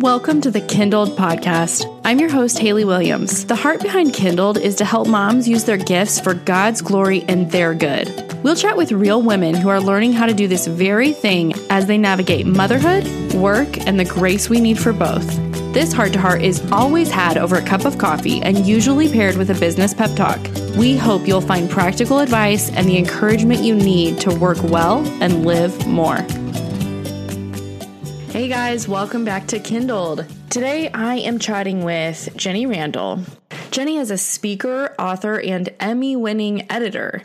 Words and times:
Welcome 0.00 0.40
to 0.40 0.50
the 0.50 0.62
Kindled 0.62 1.10
podcast. 1.10 1.84
I'm 2.06 2.18
your 2.18 2.30
host, 2.30 2.58
Haley 2.58 2.86
Williams. 2.86 3.44
The 3.44 3.54
heart 3.54 3.82
behind 3.82 4.14
Kindled 4.14 4.56
is 4.56 4.76
to 4.76 4.86
help 4.86 5.06
moms 5.06 5.46
use 5.46 5.64
their 5.64 5.76
gifts 5.76 6.18
for 6.18 6.32
God's 6.32 6.80
glory 6.80 7.22
and 7.28 7.50
their 7.50 7.74
good. 7.74 8.08
We'll 8.42 8.56
chat 8.56 8.78
with 8.78 8.92
real 8.92 9.20
women 9.20 9.54
who 9.54 9.68
are 9.68 9.78
learning 9.78 10.14
how 10.14 10.24
to 10.24 10.32
do 10.32 10.48
this 10.48 10.66
very 10.66 11.12
thing 11.12 11.52
as 11.68 11.84
they 11.84 11.98
navigate 11.98 12.46
motherhood, 12.46 13.04
work, 13.34 13.76
and 13.86 14.00
the 14.00 14.06
grace 14.06 14.48
we 14.48 14.58
need 14.58 14.78
for 14.78 14.94
both. 14.94 15.26
This 15.74 15.92
heart 15.92 16.14
to 16.14 16.18
heart 16.18 16.40
is 16.40 16.66
always 16.72 17.10
had 17.10 17.36
over 17.36 17.56
a 17.56 17.66
cup 17.66 17.84
of 17.84 17.98
coffee 17.98 18.40
and 18.40 18.66
usually 18.66 19.12
paired 19.12 19.36
with 19.36 19.50
a 19.50 19.60
business 19.60 19.92
pep 19.92 20.16
talk. 20.16 20.40
We 20.78 20.96
hope 20.96 21.28
you'll 21.28 21.42
find 21.42 21.68
practical 21.68 22.20
advice 22.20 22.70
and 22.70 22.88
the 22.88 22.96
encouragement 22.96 23.60
you 23.60 23.74
need 23.74 24.18
to 24.20 24.34
work 24.34 24.62
well 24.62 25.06
and 25.22 25.44
live 25.44 25.86
more. 25.86 26.26
Hey 28.30 28.46
guys, 28.46 28.86
welcome 28.86 29.24
back 29.24 29.48
to 29.48 29.58
Kindled. 29.58 30.24
Today 30.50 30.88
I 30.90 31.16
am 31.16 31.40
chatting 31.40 31.82
with 31.82 32.28
Jenny 32.36 32.64
Randle. 32.64 33.24
Jenny 33.72 33.96
is 33.96 34.12
a 34.12 34.16
speaker, 34.16 34.94
author, 35.00 35.40
and 35.40 35.68
Emmy 35.80 36.14
winning 36.14 36.70
editor. 36.70 37.24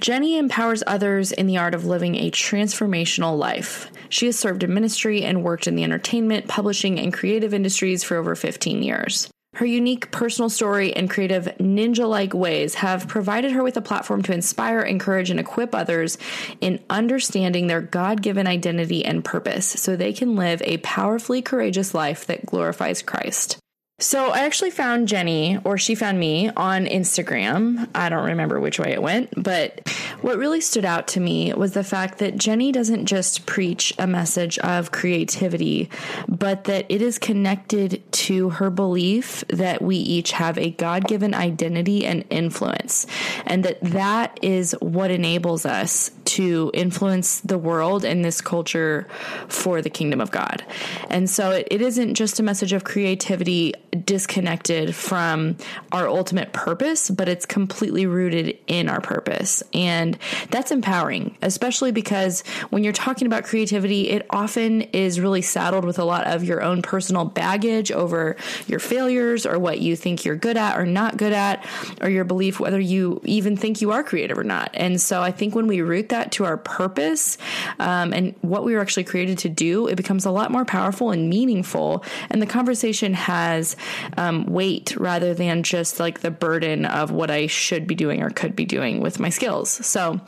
Jenny 0.00 0.38
empowers 0.38 0.82
others 0.88 1.30
in 1.30 1.46
the 1.46 1.58
art 1.58 1.72
of 1.72 1.84
living 1.86 2.16
a 2.16 2.32
transformational 2.32 3.38
life. 3.38 3.92
She 4.08 4.26
has 4.26 4.36
served 4.36 4.64
in 4.64 4.74
ministry 4.74 5.22
and 5.22 5.44
worked 5.44 5.68
in 5.68 5.76
the 5.76 5.84
entertainment, 5.84 6.48
publishing, 6.48 6.98
and 6.98 7.12
creative 7.12 7.54
industries 7.54 8.02
for 8.02 8.16
over 8.16 8.34
15 8.34 8.82
years. 8.82 9.30
Her 9.54 9.66
unique 9.66 10.10
personal 10.10 10.48
story 10.48 10.94
and 10.94 11.10
creative 11.10 11.46
ninja 11.58 12.08
like 12.08 12.32
ways 12.32 12.74
have 12.74 13.08
provided 13.08 13.52
her 13.52 13.62
with 13.62 13.76
a 13.76 13.82
platform 13.82 14.22
to 14.22 14.32
inspire, 14.32 14.80
encourage, 14.80 15.28
and 15.28 15.40
equip 15.40 15.74
others 15.74 16.18
in 16.60 16.82
understanding 16.88 17.66
their 17.66 17.80
God 17.80 18.22
given 18.22 18.46
identity 18.46 19.04
and 19.04 19.24
purpose 19.24 19.66
so 19.66 19.96
they 19.96 20.12
can 20.12 20.36
live 20.36 20.62
a 20.64 20.78
powerfully 20.78 21.42
courageous 21.42 21.94
life 21.94 22.26
that 22.26 22.46
glorifies 22.46 23.02
Christ. 23.02 23.58
So 24.00 24.30
I 24.30 24.40
actually 24.40 24.70
found 24.70 25.08
Jenny, 25.08 25.58
or 25.62 25.76
she 25.76 25.94
found 25.94 26.18
me 26.18 26.48
on 26.48 26.86
Instagram. 26.86 27.86
I 27.94 28.08
don't 28.08 28.24
remember 28.24 28.58
which 28.58 28.78
way 28.78 28.92
it 28.92 29.02
went, 29.02 29.30
but 29.36 29.86
what 30.22 30.38
really 30.38 30.62
stood 30.62 30.86
out 30.86 31.06
to 31.08 31.20
me 31.20 31.52
was 31.52 31.72
the 31.72 31.84
fact 31.84 32.18
that 32.18 32.38
Jenny 32.38 32.72
doesn't 32.72 33.04
just 33.04 33.44
preach 33.44 33.92
a 33.98 34.06
message 34.06 34.58
of 34.60 34.90
creativity, 34.90 35.90
but 36.26 36.64
that 36.64 36.86
it 36.88 37.02
is 37.02 37.18
connected 37.18 38.02
to 38.12 38.48
her 38.50 38.70
belief 38.70 39.44
that 39.48 39.82
we 39.82 39.96
each 39.96 40.32
have 40.32 40.56
a 40.56 40.70
God 40.70 41.06
given 41.06 41.34
identity 41.34 42.06
and 42.06 42.24
influence, 42.30 43.06
and 43.44 43.64
that 43.66 43.82
that 43.82 44.38
is 44.40 44.74
what 44.80 45.10
enables 45.10 45.66
us 45.66 46.10
to 46.24 46.70
influence 46.72 47.40
the 47.40 47.58
world 47.58 48.04
and 48.04 48.24
this 48.24 48.40
culture 48.40 49.06
for 49.48 49.82
the 49.82 49.90
kingdom 49.90 50.20
of 50.20 50.30
God. 50.30 50.64
And 51.10 51.28
so 51.28 51.50
it, 51.50 51.68
it 51.70 51.82
isn't 51.82 52.14
just 52.14 52.40
a 52.40 52.42
message 52.42 52.72
of 52.72 52.84
creativity 52.84 53.74
disconnected 53.90 54.94
from 54.94 55.56
our 55.92 56.08
ultimate 56.08 56.52
purpose, 56.52 57.10
but 57.10 57.28
it's 57.28 57.46
completely 57.46 58.06
rooted 58.06 58.58
in 58.66 58.88
our 58.88 59.00
purpose. 59.00 59.62
And 59.74 60.18
that's 60.50 60.70
empowering, 60.70 61.36
especially 61.42 61.92
because 61.92 62.42
when 62.70 62.84
you're 62.84 62.92
talking 62.92 63.26
about 63.26 63.44
creativity, 63.44 64.10
it 64.10 64.26
often 64.30 64.82
is 64.82 65.20
really 65.20 65.42
saddled 65.42 65.84
with 65.84 65.98
a 65.98 66.04
lot 66.04 66.26
of 66.26 66.44
your 66.44 66.62
own 66.62 66.82
personal 66.82 67.24
baggage 67.24 67.90
over 67.90 68.36
your 68.66 68.78
failures 68.78 69.46
or 69.46 69.58
what 69.58 69.80
you 69.80 69.96
think 69.96 70.24
you're 70.24 70.36
good 70.36 70.56
at 70.56 70.78
or 70.78 70.86
not 70.86 71.16
good 71.16 71.32
at, 71.32 71.66
or 72.00 72.08
your 72.08 72.24
belief 72.24 72.60
whether 72.60 72.80
you 72.80 73.20
even 73.24 73.56
think 73.56 73.80
you 73.80 73.90
are 73.92 74.02
creative 74.02 74.38
or 74.38 74.44
not. 74.44 74.70
And 74.74 75.00
so 75.00 75.22
I 75.22 75.30
think 75.30 75.54
when 75.54 75.66
we 75.66 75.80
root 75.80 76.10
that 76.10 76.32
to 76.32 76.44
our 76.44 76.56
purpose 76.56 77.38
um, 77.78 78.12
and 78.12 78.34
what 78.40 78.64
we 78.64 78.74
were 78.74 78.80
actually 78.80 79.04
created 79.04 79.38
to 79.38 79.48
do, 79.48 79.88
it 79.88 79.96
becomes 79.96 80.24
a 80.24 80.30
lot 80.30 80.50
more 80.50 80.64
powerful 80.64 81.10
and 81.10 81.28
meaningful. 81.28 82.04
And 82.30 82.40
the 82.40 82.46
conversation 82.46 83.14
has 83.14 83.76
um, 84.16 84.46
weight 84.46 84.96
rather 84.96 85.34
than 85.34 85.62
just 85.62 86.00
like 86.00 86.20
the 86.20 86.30
burden 86.30 86.84
of 86.84 87.10
what 87.10 87.30
I 87.30 87.46
should 87.46 87.86
be 87.86 87.94
doing 87.94 88.22
or 88.22 88.30
could 88.30 88.56
be 88.56 88.64
doing 88.64 89.00
with 89.00 89.20
my 89.20 89.28
skills. 89.28 89.70
So, 89.70 90.20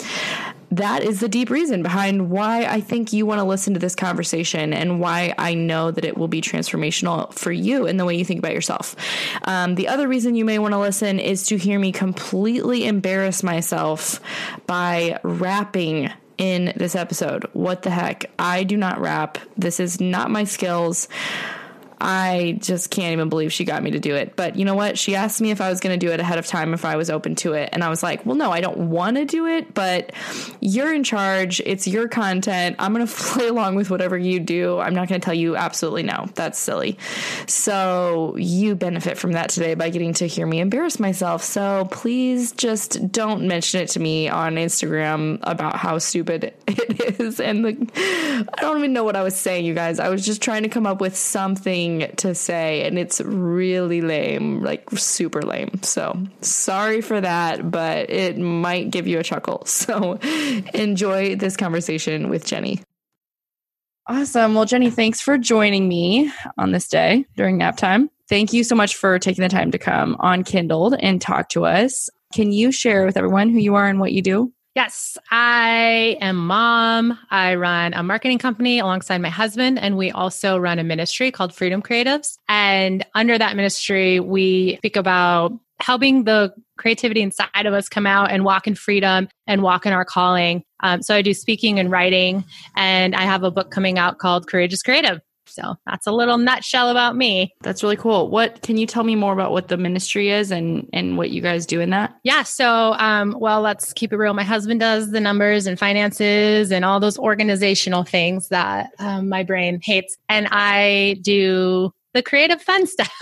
that 0.72 1.02
is 1.02 1.20
the 1.20 1.28
deep 1.28 1.50
reason 1.50 1.82
behind 1.82 2.30
why 2.30 2.64
I 2.64 2.80
think 2.80 3.12
you 3.12 3.26
want 3.26 3.41
to 3.41 3.44
listen 3.44 3.74
to 3.74 3.78
this 3.78 3.94
conversation 3.94 4.72
and 4.72 5.00
why 5.00 5.34
I 5.36 5.52
know 5.52 5.91
that 5.91 6.04
it 6.04 6.16
will 6.16 6.28
be 6.28 6.41
transformational 6.41 7.32
for 7.34 7.52
you 7.52 7.86
in 7.86 7.98
the 7.98 8.06
way 8.06 8.16
you 8.16 8.24
think 8.24 8.38
about 8.38 8.54
yourself. 8.54 8.96
Um, 9.44 9.74
the 9.74 9.88
other 9.88 10.08
reason 10.08 10.34
you 10.34 10.46
may 10.46 10.58
want 10.58 10.72
to 10.72 10.78
listen 10.78 11.20
is 11.20 11.46
to 11.48 11.58
hear 11.58 11.78
me 11.78 11.92
completely 11.92 12.86
embarrass 12.86 13.42
myself 13.42 14.18
by 14.66 15.20
rapping 15.22 16.10
in 16.38 16.72
this 16.76 16.96
episode. 16.96 17.44
What 17.52 17.82
the 17.82 17.91
heck? 17.91 18.30
I 18.38 18.64
do 18.64 18.78
not 18.78 18.98
rap. 18.98 19.38
This 19.58 19.78
is 19.78 20.00
not 20.00 20.30
my 20.30 20.44
skills. 20.44 21.06
I 22.04 22.58
just 22.60 22.90
can't 22.90 23.12
even 23.12 23.28
believe 23.28 23.52
she 23.52 23.64
got 23.64 23.80
me 23.80 23.92
to 23.92 24.00
do 24.00 24.16
it. 24.16 24.34
But 24.34 24.56
you 24.56 24.64
know 24.64 24.74
what? 24.74 24.98
She 24.98 25.14
asked 25.14 25.40
me 25.40 25.52
if 25.52 25.60
I 25.60 25.70
was 25.70 25.78
going 25.78 25.98
to 25.98 26.04
do 26.04 26.12
it 26.12 26.18
ahead 26.18 26.36
of 26.36 26.48
time, 26.48 26.74
if 26.74 26.84
I 26.84 26.96
was 26.96 27.08
open 27.10 27.36
to 27.36 27.52
it. 27.52 27.68
And 27.72 27.84
I 27.84 27.88
was 27.88 28.02
like, 28.02 28.26
well, 28.26 28.34
no, 28.34 28.50
I 28.50 28.60
don't 28.60 28.90
want 28.90 29.18
to 29.18 29.24
do 29.24 29.46
it, 29.46 29.72
but 29.72 30.12
you're 30.58 30.92
in 30.92 31.04
charge. 31.04 31.60
It's 31.60 31.86
your 31.86 32.08
content. 32.08 32.74
I'm 32.80 32.92
going 32.92 33.06
to 33.06 33.12
play 33.12 33.46
along 33.46 33.76
with 33.76 33.88
whatever 33.88 34.18
you 34.18 34.41
do. 34.41 34.80
I'm 34.80 34.96
not 34.96 35.08
going 35.08 35.20
to 35.20 35.24
tell 35.24 35.32
you 35.32 35.54
absolutely 35.54 36.02
no. 36.02 36.28
That's 36.34 36.58
silly. 36.58 36.98
So 37.46 38.34
you 38.36 38.74
benefit 38.74 39.16
from 39.16 39.32
that 39.32 39.50
today 39.50 39.74
by 39.74 39.91
getting 39.91 40.12
to 40.14 40.26
hear 40.26 40.44
me 40.44 40.58
embarrass 40.58 40.98
myself. 40.98 41.44
So 41.44 41.86
please 41.92 42.50
just 42.50 43.12
don't 43.12 43.46
mention 43.46 43.80
it 43.80 43.91
to 43.91 44.00
me 44.00 44.28
on 44.28 44.56
Instagram 44.56 45.38
about 45.42 45.76
how 45.76 45.98
stupid 45.98 46.52
it 46.66 47.20
is. 47.20 47.38
And 47.38 47.64
the, 47.64 48.48
I 48.58 48.60
don't 48.60 48.78
even 48.78 48.92
know 48.92 49.04
what 49.04 49.14
I 49.14 49.22
was 49.22 49.36
saying, 49.36 49.64
you 49.64 49.74
guys. 49.74 50.00
I 50.00 50.08
was 50.08 50.26
just 50.26 50.42
trying 50.42 50.64
to 50.64 50.68
come 50.68 50.84
up 50.84 51.00
with 51.00 51.16
something 51.16 51.91
thing 51.98 52.16
to 52.16 52.34
say, 52.34 52.86
and 52.86 52.98
it's 52.98 53.20
really 53.20 54.00
lame, 54.00 54.62
like 54.62 54.91
super 54.91 55.42
lame. 55.42 55.82
So 55.82 56.19
sorry 56.41 57.00
for 57.00 57.20
that, 57.20 57.70
but 57.70 58.10
it 58.10 58.38
might 58.38 58.91
give 58.91 59.06
you 59.06 59.19
a 59.19 59.22
chuckle. 59.22 59.64
So 59.82 60.14
enjoy 60.75 61.34
this 61.34 61.56
conversation 61.56 62.28
with 62.28 62.47
Jenny. 62.47 62.82
Awesome. 64.06 64.54
Well, 64.54 64.64
Jenny, 64.64 64.91
thanks 64.91 65.20
for 65.20 65.38
joining 65.38 65.88
me 65.88 66.30
on 66.56 66.70
this 66.70 66.88
day 66.88 67.26
during 67.36 67.58
nap 67.58 67.76
time. 67.76 68.10
Thank 68.28 68.53
you 68.53 68.62
so 68.62 68.76
much 68.76 68.94
for 68.94 69.19
taking 69.19 69.42
the 69.42 69.48
time 69.48 69.72
to 69.72 69.78
come 69.78 70.16
on 70.20 70.44
Kindled 70.44 70.94
and 71.00 71.20
talk 71.20 71.48
to 71.50 71.64
us. 71.64 72.10
Can 72.32 72.53
you 72.53 72.70
share 72.70 73.04
with 73.04 73.16
everyone 73.16 73.50
who 73.50 73.59
you 73.59 73.74
are 73.74 73.88
and 73.88 73.98
what 73.98 74.12
you 74.12 74.22
do? 74.22 74.53
Yes, 74.75 75.19
I 75.31 76.16
am 76.22 76.47
mom. 76.47 77.19
I 77.31 77.56
run 77.56 77.93
a 77.93 78.03
marketing 78.03 78.38
company 78.38 78.78
alongside 78.78 79.19
my 79.19 79.28
husband, 79.28 79.78
and 79.78 79.99
we 79.99 80.10
also 80.10 80.56
run 80.56 80.78
a 80.78 80.84
ministry 80.84 81.31
called 81.31 81.55
Freedom 81.55 81.83
Creatives. 81.83 82.38
And 82.49 83.05
under 83.15 83.37
that 83.37 83.55
ministry, 83.55 84.19
we 84.19 84.77
speak 84.78 84.97
about 84.97 85.53
helping 85.81 86.25
the 86.25 86.55
creativity 86.78 87.21
inside 87.21 87.66
of 87.66 87.75
us 87.75 87.88
come 87.88 88.06
out 88.06 88.31
and 88.31 88.44
walk 88.44 88.66
in 88.66 88.75
freedom 88.75 89.28
and 89.47 89.62
walk 89.62 89.84
in 89.84 89.93
our 89.93 90.06
calling. 90.06 90.62
Um, 90.81 91.03
so 91.03 91.15
I 91.15 91.21
do 91.21 91.34
speaking 91.34 91.78
and 91.78 91.91
writing, 91.91 92.43
and 92.75 93.15
I 93.15 93.22
have 93.22 93.42
a 93.42 93.51
book 93.51 93.71
coming 93.71 93.98
out 93.98 94.18
called 94.18 94.48
Courageous 94.48 94.83
Creative. 94.83 95.21
So 95.47 95.77
that's 95.86 96.06
a 96.06 96.12
little 96.12 96.39
nutshell 96.39 96.91
about 96.91 97.16
me. 97.16 97.54
That's 97.62 97.83
really 97.83 97.97
cool. 97.97 98.30
What 98.30 98.62
can 98.62 98.77
you 98.77 98.86
tell 98.86 99.04
me 99.04 99.15
more 99.15 99.33
about 99.33 99.53
what 99.53 99.68
the 99.68 99.77
ministry 99.77 100.30
is 100.30 100.50
and 100.50 100.89
and 100.92 101.16
what 101.16 101.30
you 101.30 101.41
guys 101.41 101.66
do 101.66 101.80
in 101.80 101.91
that? 101.91 102.15
Yeah. 102.22 102.42
So, 102.42 102.94
um, 102.94 103.36
well, 103.39 103.60
let's 103.60 103.92
keep 103.92 104.12
it 104.12 104.16
real. 104.16 104.34
My 104.34 104.44
husband 104.44 104.80
does 104.80 105.10
the 105.10 105.21
numbers 105.21 105.66
and 105.66 105.78
finances 105.78 106.72
and 106.72 106.84
all 106.84 107.00
those 107.00 107.18
organizational 107.18 108.04
things 108.04 108.48
that 108.48 108.91
um, 108.98 109.28
my 109.28 109.42
brain 109.42 109.80
hates, 109.83 110.16
and 110.28 110.48
I 110.50 111.16
do 111.22 111.92
the 112.14 112.22
creative 112.22 112.60
fun 112.62 112.86
stuff. 112.92 113.12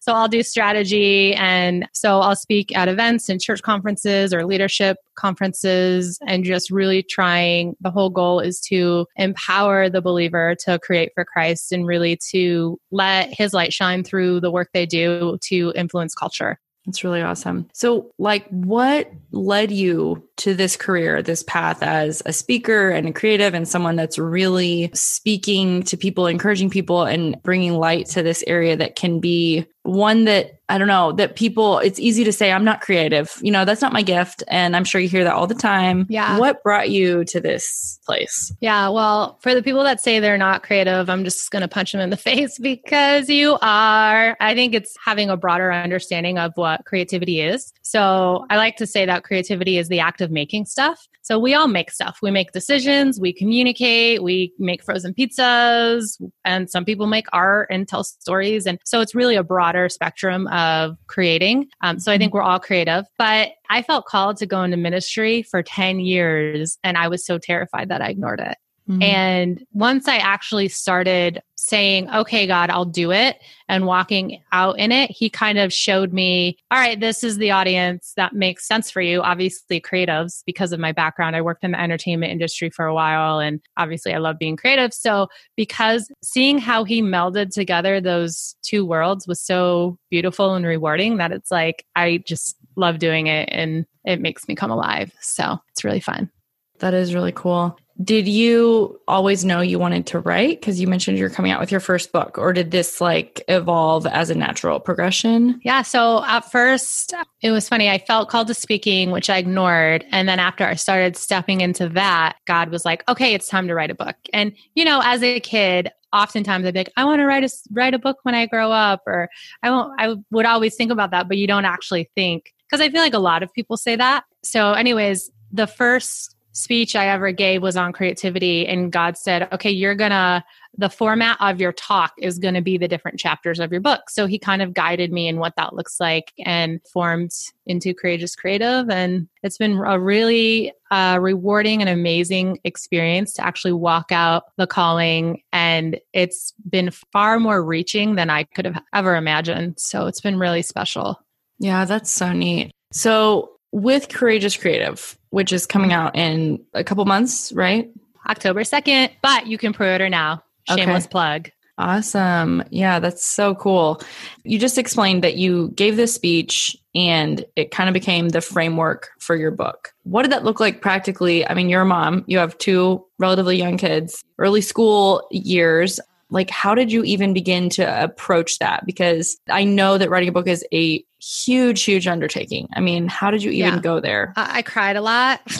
so 0.00 0.12
I'll 0.12 0.28
do 0.28 0.42
strategy 0.42 1.34
and 1.34 1.88
so 1.92 2.20
I'll 2.20 2.36
speak 2.36 2.76
at 2.76 2.88
events 2.88 3.28
and 3.28 3.40
church 3.40 3.62
conferences 3.62 4.32
or 4.32 4.44
leadership 4.44 4.96
conferences 5.14 6.18
and 6.26 6.44
just 6.44 6.70
really 6.70 7.02
trying 7.02 7.76
the 7.80 7.90
whole 7.90 8.10
goal 8.10 8.40
is 8.40 8.60
to 8.68 9.06
empower 9.16 9.88
the 9.88 10.00
believer 10.00 10.54
to 10.64 10.78
create 10.78 11.10
for 11.14 11.24
Christ 11.24 11.72
and 11.72 11.86
really 11.86 12.18
to 12.30 12.78
let 12.90 13.32
his 13.32 13.52
light 13.52 13.72
shine 13.72 14.04
through 14.04 14.40
the 14.40 14.50
work 14.50 14.70
they 14.72 14.86
do 14.86 15.38
to 15.42 15.72
influence 15.76 16.14
culture. 16.14 16.58
That's 16.86 17.04
really 17.04 17.22
awesome. 17.22 17.68
So, 17.72 18.10
like, 18.18 18.46
what 18.48 19.12
led 19.30 19.70
you 19.70 20.28
to 20.38 20.54
this 20.54 20.76
career, 20.76 21.22
this 21.22 21.42
path 21.42 21.82
as 21.82 22.22
a 22.26 22.32
speaker 22.32 22.90
and 22.90 23.08
a 23.08 23.12
creative 23.12 23.54
and 23.54 23.68
someone 23.68 23.96
that's 23.96 24.18
really 24.18 24.90
speaking 24.94 25.82
to 25.84 25.96
people, 25.96 26.26
encouraging 26.26 26.70
people, 26.70 27.04
and 27.04 27.36
bringing 27.42 27.74
light 27.74 28.06
to 28.06 28.22
this 28.22 28.42
area 28.46 28.76
that 28.76 28.96
can 28.96 29.20
be 29.20 29.66
one 29.84 30.24
that 30.24 30.60
I 30.68 30.78
don't 30.78 30.88
know 30.88 31.12
that 31.12 31.36
people 31.36 31.80
it's 31.80 31.98
easy 31.98 32.24
to 32.24 32.32
say 32.32 32.52
I'm 32.52 32.64
not 32.64 32.80
creative. 32.80 33.38
You 33.42 33.50
know, 33.52 33.64
that's 33.64 33.82
not 33.82 33.92
my 33.92 34.00
gift 34.00 34.42
and 34.48 34.74
I'm 34.74 34.84
sure 34.84 35.00
you 35.00 35.08
hear 35.08 35.24
that 35.24 35.34
all 35.34 35.46
the 35.46 35.54
time. 35.54 36.06
Yeah. 36.08 36.38
What 36.38 36.62
brought 36.62 36.88
you 36.88 37.24
to 37.26 37.40
this 37.40 37.98
place? 38.06 38.54
Yeah, 38.60 38.88
well, 38.88 39.38
for 39.42 39.54
the 39.54 39.62
people 39.62 39.82
that 39.82 40.00
say 40.00 40.18
they're 40.18 40.38
not 40.38 40.62
creative, 40.62 41.10
I'm 41.10 41.24
just 41.24 41.50
going 41.50 41.60
to 41.62 41.68
punch 41.68 41.92
them 41.92 42.00
in 42.00 42.10
the 42.10 42.16
face 42.16 42.58
because 42.58 43.28
you 43.28 43.58
are. 43.60 44.36
I 44.40 44.54
think 44.54 44.72
it's 44.72 44.96
having 45.04 45.28
a 45.28 45.36
broader 45.36 45.72
understanding 45.72 46.38
of 46.38 46.52
what 46.54 46.84
creativity 46.86 47.40
is. 47.40 47.72
So, 47.82 48.46
I 48.48 48.56
like 48.56 48.76
to 48.76 48.86
say 48.86 49.04
that 49.04 49.24
creativity 49.24 49.78
is 49.78 49.88
the 49.88 50.00
act 50.00 50.20
of 50.20 50.30
making 50.32 50.66
stuff. 50.66 51.06
So 51.22 51.38
we 51.38 51.54
all 51.54 51.68
make 51.68 51.90
stuff. 51.90 52.18
We 52.22 52.30
make 52.30 52.52
decisions, 52.52 53.20
we 53.20 53.32
communicate, 53.32 54.22
we 54.22 54.52
make 54.58 54.82
frozen 54.82 55.14
pizzas, 55.14 56.20
and 56.44 56.68
some 56.68 56.84
people 56.84 57.06
make 57.06 57.26
art 57.32 57.68
and 57.70 57.86
tell 57.86 58.02
stories. 58.02 58.66
And 58.66 58.78
so 58.84 59.00
it's 59.00 59.14
really 59.14 59.36
a 59.36 59.44
broader 59.44 59.88
spectrum 59.88 60.48
of 60.48 60.96
creating. 61.06 61.68
Um, 61.82 62.00
so 62.00 62.10
I 62.10 62.18
think 62.18 62.34
we're 62.34 62.42
all 62.42 62.58
creative. 62.58 63.04
But 63.18 63.50
I 63.70 63.82
felt 63.82 64.06
called 64.06 64.36
to 64.38 64.46
go 64.46 64.62
into 64.62 64.76
ministry 64.76 65.42
for 65.42 65.62
10 65.62 66.00
years, 66.00 66.78
and 66.82 66.96
I 66.96 67.08
was 67.08 67.24
so 67.24 67.38
terrified 67.38 67.88
that 67.90 68.02
I 68.02 68.08
ignored 68.08 68.40
it. 68.40 68.56
Mm-hmm. 68.88 69.02
And 69.02 69.66
once 69.72 70.08
I 70.08 70.16
actually 70.16 70.68
started 70.68 71.40
saying, 71.54 72.10
okay, 72.10 72.46
God, 72.46 72.68
I'll 72.70 72.84
do 72.84 73.12
it 73.12 73.38
and 73.68 73.86
walking 73.86 74.42
out 74.50 74.78
in 74.78 74.90
it, 74.90 75.10
he 75.10 75.30
kind 75.30 75.58
of 75.58 75.72
showed 75.72 76.12
me, 76.12 76.58
all 76.70 76.78
right, 76.78 76.98
this 76.98 77.22
is 77.22 77.38
the 77.38 77.52
audience 77.52 78.12
that 78.16 78.32
makes 78.32 78.66
sense 78.66 78.90
for 78.90 79.00
you. 79.00 79.22
Obviously, 79.22 79.80
creatives, 79.80 80.42
because 80.44 80.72
of 80.72 80.80
my 80.80 80.90
background, 80.90 81.36
I 81.36 81.42
worked 81.42 81.62
in 81.62 81.70
the 81.70 81.80
entertainment 81.80 82.32
industry 82.32 82.70
for 82.70 82.84
a 82.84 82.94
while 82.94 83.38
and 83.38 83.60
obviously 83.76 84.12
I 84.12 84.18
love 84.18 84.38
being 84.38 84.56
creative. 84.56 84.92
So, 84.92 85.28
because 85.56 86.10
seeing 86.22 86.58
how 86.58 86.82
he 86.82 87.02
melded 87.02 87.50
together 87.50 88.00
those 88.00 88.56
two 88.62 88.84
worlds 88.84 89.28
was 89.28 89.40
so 89.40 89.96
beautiful 90.10 90.54
and 90.54 90.66
rewarding 90.66 91.18
that 91.18 91.30
it's 91.30 91.52
like, 91.52 91.84
I 91.94 92.22
just 92.26 92.56
love 92.74 92.98
doing 92.98 93.28
it 93.28 93.48
and 93.52 93.86
it 94.04 94.20
makes 94.20 94.48
me 94.48 94.56
come 94.56 94.72
alive. 94.72 95.12
So, 95.20 95.58
it's 95.70 95.84
really 95.84 96.00
fun. 96.00 96.30
That 96.80 96.94
is 96.94 97.14
really 97.14 97.32
cool. 97.32 97.78
Did 98.02 98.26
you 98.26 99.00
always 99.06 99.44
know 99.44 99.60
you 99.60 99.78
wanted 99.78 100.06
to 100.08 100.20
write? 100.20 100.60
Because 100.60 100.80
you 100.80 100.86
mentioned 100.86 101.18
you're 101.18 101.30
coming 101.30 101.52
out 101.52 101.60
with 101.60 101.70
your 101.70 101.80
first 101.80 102.12
book, 102.12 102.38
or 102.38 102.52
did 102.52 102.70
this 102.70 103.00
like 103.00 103.42
evolve 103.48 104.06
as 104.06 104.30
a 104.30 104.34
natural 104.34 104.80
progression? 104.80 105.60
Yeah. 105.62 105.82
So 105.82 106.24
at 106.24 106.50
first, 106.50 107.14
it 107.42 107.50
was 107.50 107.68
funny. 107.68 107.90
I 107.90 107.98
felt 107.98 108.28
called 108.28 108.48
to 108.48 108.54
speaking, 108.54 109.10
which 109.10 109.28
I 109.28 109.38
ignored. 109.38 110.04
And 110.10 110.28
then 110.28 110.38
after 110.38 110.64
I 110.64 110.74
started 110.74 111.16
stepping 111.16 111.60
into 111.60 111.88
that, 111.90 112.36
God 112.46 112.70
was 112.70 112.84
like, 112.84 113.06
okay, 113.08 113.34
it's 113.34 113.48
time 113.48 113.68
to 113.68 113.74
write 113.74 113.90
a 113.90 113.94
book. 113.94 114.16
And, 114.32 114.52
you 114.74 114.84
know, 114.84 115.00
as 115.04 115.22
a 115.22 115.40
kid, 115.40 115.90
oftentimes 116.12 116.66
I'd 116.66 116.74
be 116.74 116.80
like, 116.80 116.92
I 116.96 117.04
want 117.04 117.20
to 117.20 117.26
write 117.26 117.44
a 117.44 117.50
write 117.70 117.94
a 117.94 117.98
book 117.98 118.18
when 118.22 118.34
I 118.34 118.46
grow 118.46 118.70
up, 118.70 119.02
or 119.06 119.28
I 119.62 119.70
won't. 119.70 119.92
I 119.98 120.14
would 120.30 120.46
always 120.46 120.74
think 120.74 120.90
about 120.90 121.10
that, 121.10 121.28
but 121.28 121.36
you 121.36 121.46
don't 121.46 121.64
actually 121.64 122.10
think 122.14 122.52
because 122.68 122.80
I 122.80 122.90
feel 122.90 123.00
like 123.00 123.14
a 123.14 123.18
lot 123.18 123.42
of 123.42 123.52
people 123.52 123.76
say 123.76 123.96
that. 123.96 124.24
So, 124.42 124.72
anyways, 124.72 125.30
the 125.52 125.66
first 125.66 126.36
speech 126.52 126.94
I 126.94 127.08
ever 127.08 127.32
gave 127.32 127.62
was 127.62 127.76
on 127.76 127.92
creativity. 127.92 128.66
And 128.66 128.92
God 128.92 129.16
said, 129.16 129.48
okay, 129.52 129.70
you're 129.70 129.94
to, 130.12 130.44
the 130.76 130.90
format 130.90 131.36
of 131.40 131.60
your 131.60 131.72
talk 131.72 132.12
is 132.18 132.38
to 132.54 132.60
be 132.60 132.78
the 132.78 132.88
different 132.88 133.18
chapters 133.18 133.58
of 133.58 133.72
your 133.72 133.80
book. 133.80 134.08
So 134.10 134.26
he 134.26 134.38
kind 134.38 134.62
of 134.62 134.74
guided 134.74 135.12
me 135.12 135.28
in 135.28 135.38
what 135.38 135.56
that 135.56 135.74
looks 135.74 135.98
like 135.98 136.32
and 136.44 136.80
formed 136.92 137.32
into 137.66 137.94
Courageous 137.94 138.36
Creative. 138.36 138.88
And 138.90 139.28
it's 139.42 139.58
been 139.58 139.78
a 139.78 139.98
really 139.98 140.72
uh, 140.90 141.18
rewarding 141.20 141.80
and 141.80 141.88
amazing 141.88 142.58
experience 142.64 143.32
to 143.34 143.44
actually 143.44 143.72
walk 143.72 144.12
out 144.12 144.44
the 144.56 144.66
calling. 144.66 145.42
And 145.52 145.98
it's 146.12 146.52
been 146.68 146.90
far 146.90 147.40
more 147.40 147.64
reaching 147.64 148.14
than 148.14 148.30
I 148.30 148.44
could 148.44 148.66
have 148.66 148.82
ever 148.92 149.16
imagined. 149.16 149.78
So 149.78 150.06
it's 150.06 150.20
been 150.20 150.38
really 150.38 150.62
special. 150.62 151.18
Yeah, 151.58 151.84
that's 151.84 152.10
so 152.10 152.32
neat. 152.32 152.72
So 152.92 153.52
with 153.72 154.08
Courageous 154.08 154.56
Creative, 154.56 155.16
which 155.32 155.52
is 155.52 155.66
coming 155.66 155.92
out 155.92 156.14
in 156.14 156.62
a 156.74 156.84
couple 156.84 157.04
months, 157.06 157.52
right? 157.52 157.90
October 158.28 158.60
2nd, 158.60 159.10
but 159.22 159.46
you 159.46 159.58
can 159.58 159.72
pre 159.72 159.90
order 159.90 160.08
now. 160.08 160.44
Shameless 160.68 161.04
okay. 161.04 161.10
plug. 161.10 161.50
Awesome. 161.78 162.62
Yeah, 162.70 163.00
that's 163.00 163.24
so 163.24 163.54
cool. 163.54 164.00
You 164.44 164.58
just 164.58 164.76
explained 164.76 165.24
that 165.24 165.36
you 165.36 165.72
gave 165.74 165.96
this 165.96 166.14
speech 166.14 166.76
and 166.94 167.44
it 167.56 167.70
kind 167.70 167.88
of 167.88 167.94
became 167.94 168.28
the 168.28 168.42
framework 168.42 169.08
for 169.18 169.34
your 169.34 169.50
book. 169.50 169.92
What 170.04 170.22
did 170.22 170.32
that 170.32 170.44
look 170.44 170.60
like 170.60 170.82
practically? 170.82 171.48
I 171.48 171.54
mean, 171.54 171.70
you're 171.70 171.80
a 171.80 171.86
mom, 171.86 172.24
you 172.26 172.36
have 172.38 172.56
two 172.58 173.04
relatively 173.18 173.56
young 173.56 173.78
kids, 173.78 174.22
early 174.38 174.60
school 174.60 175.26
years 175.30 175.98
like 176.32 176.50
how 176.50 176.74
did 176.74 176.90
you 176.90 177.04
even 177.04 177.32
begin 177.32 177.68
to 177.70 178.02
approach 178.02 178.58
that? 178.58 178.84
Because 178.86 179.36
i 179.50 179.64
know 179.64 179.98
that 179.98 180.10
writing 180.10 180.28
a 180.28 180.32
book 180.32 180.48
is 180.48 180.64
a 180.72 181.04
huge 181.20 181.84
huge 181.84 182.06
undertaking. 182.06 182.68
I 182.74 182.80
mean 182.80 183.06
how 183.08 183.30
did 183.30 183.42
you 183.42 183.50
even 183.52 183.74
yeah. 183.74 183.80
go 183.80 184.00
there? 184.00 184.32
I-, 184.36 184.58
I 184.58 184.62
cried 184.62 184.96
a 184.96 185.02
lot. 185.02 185.40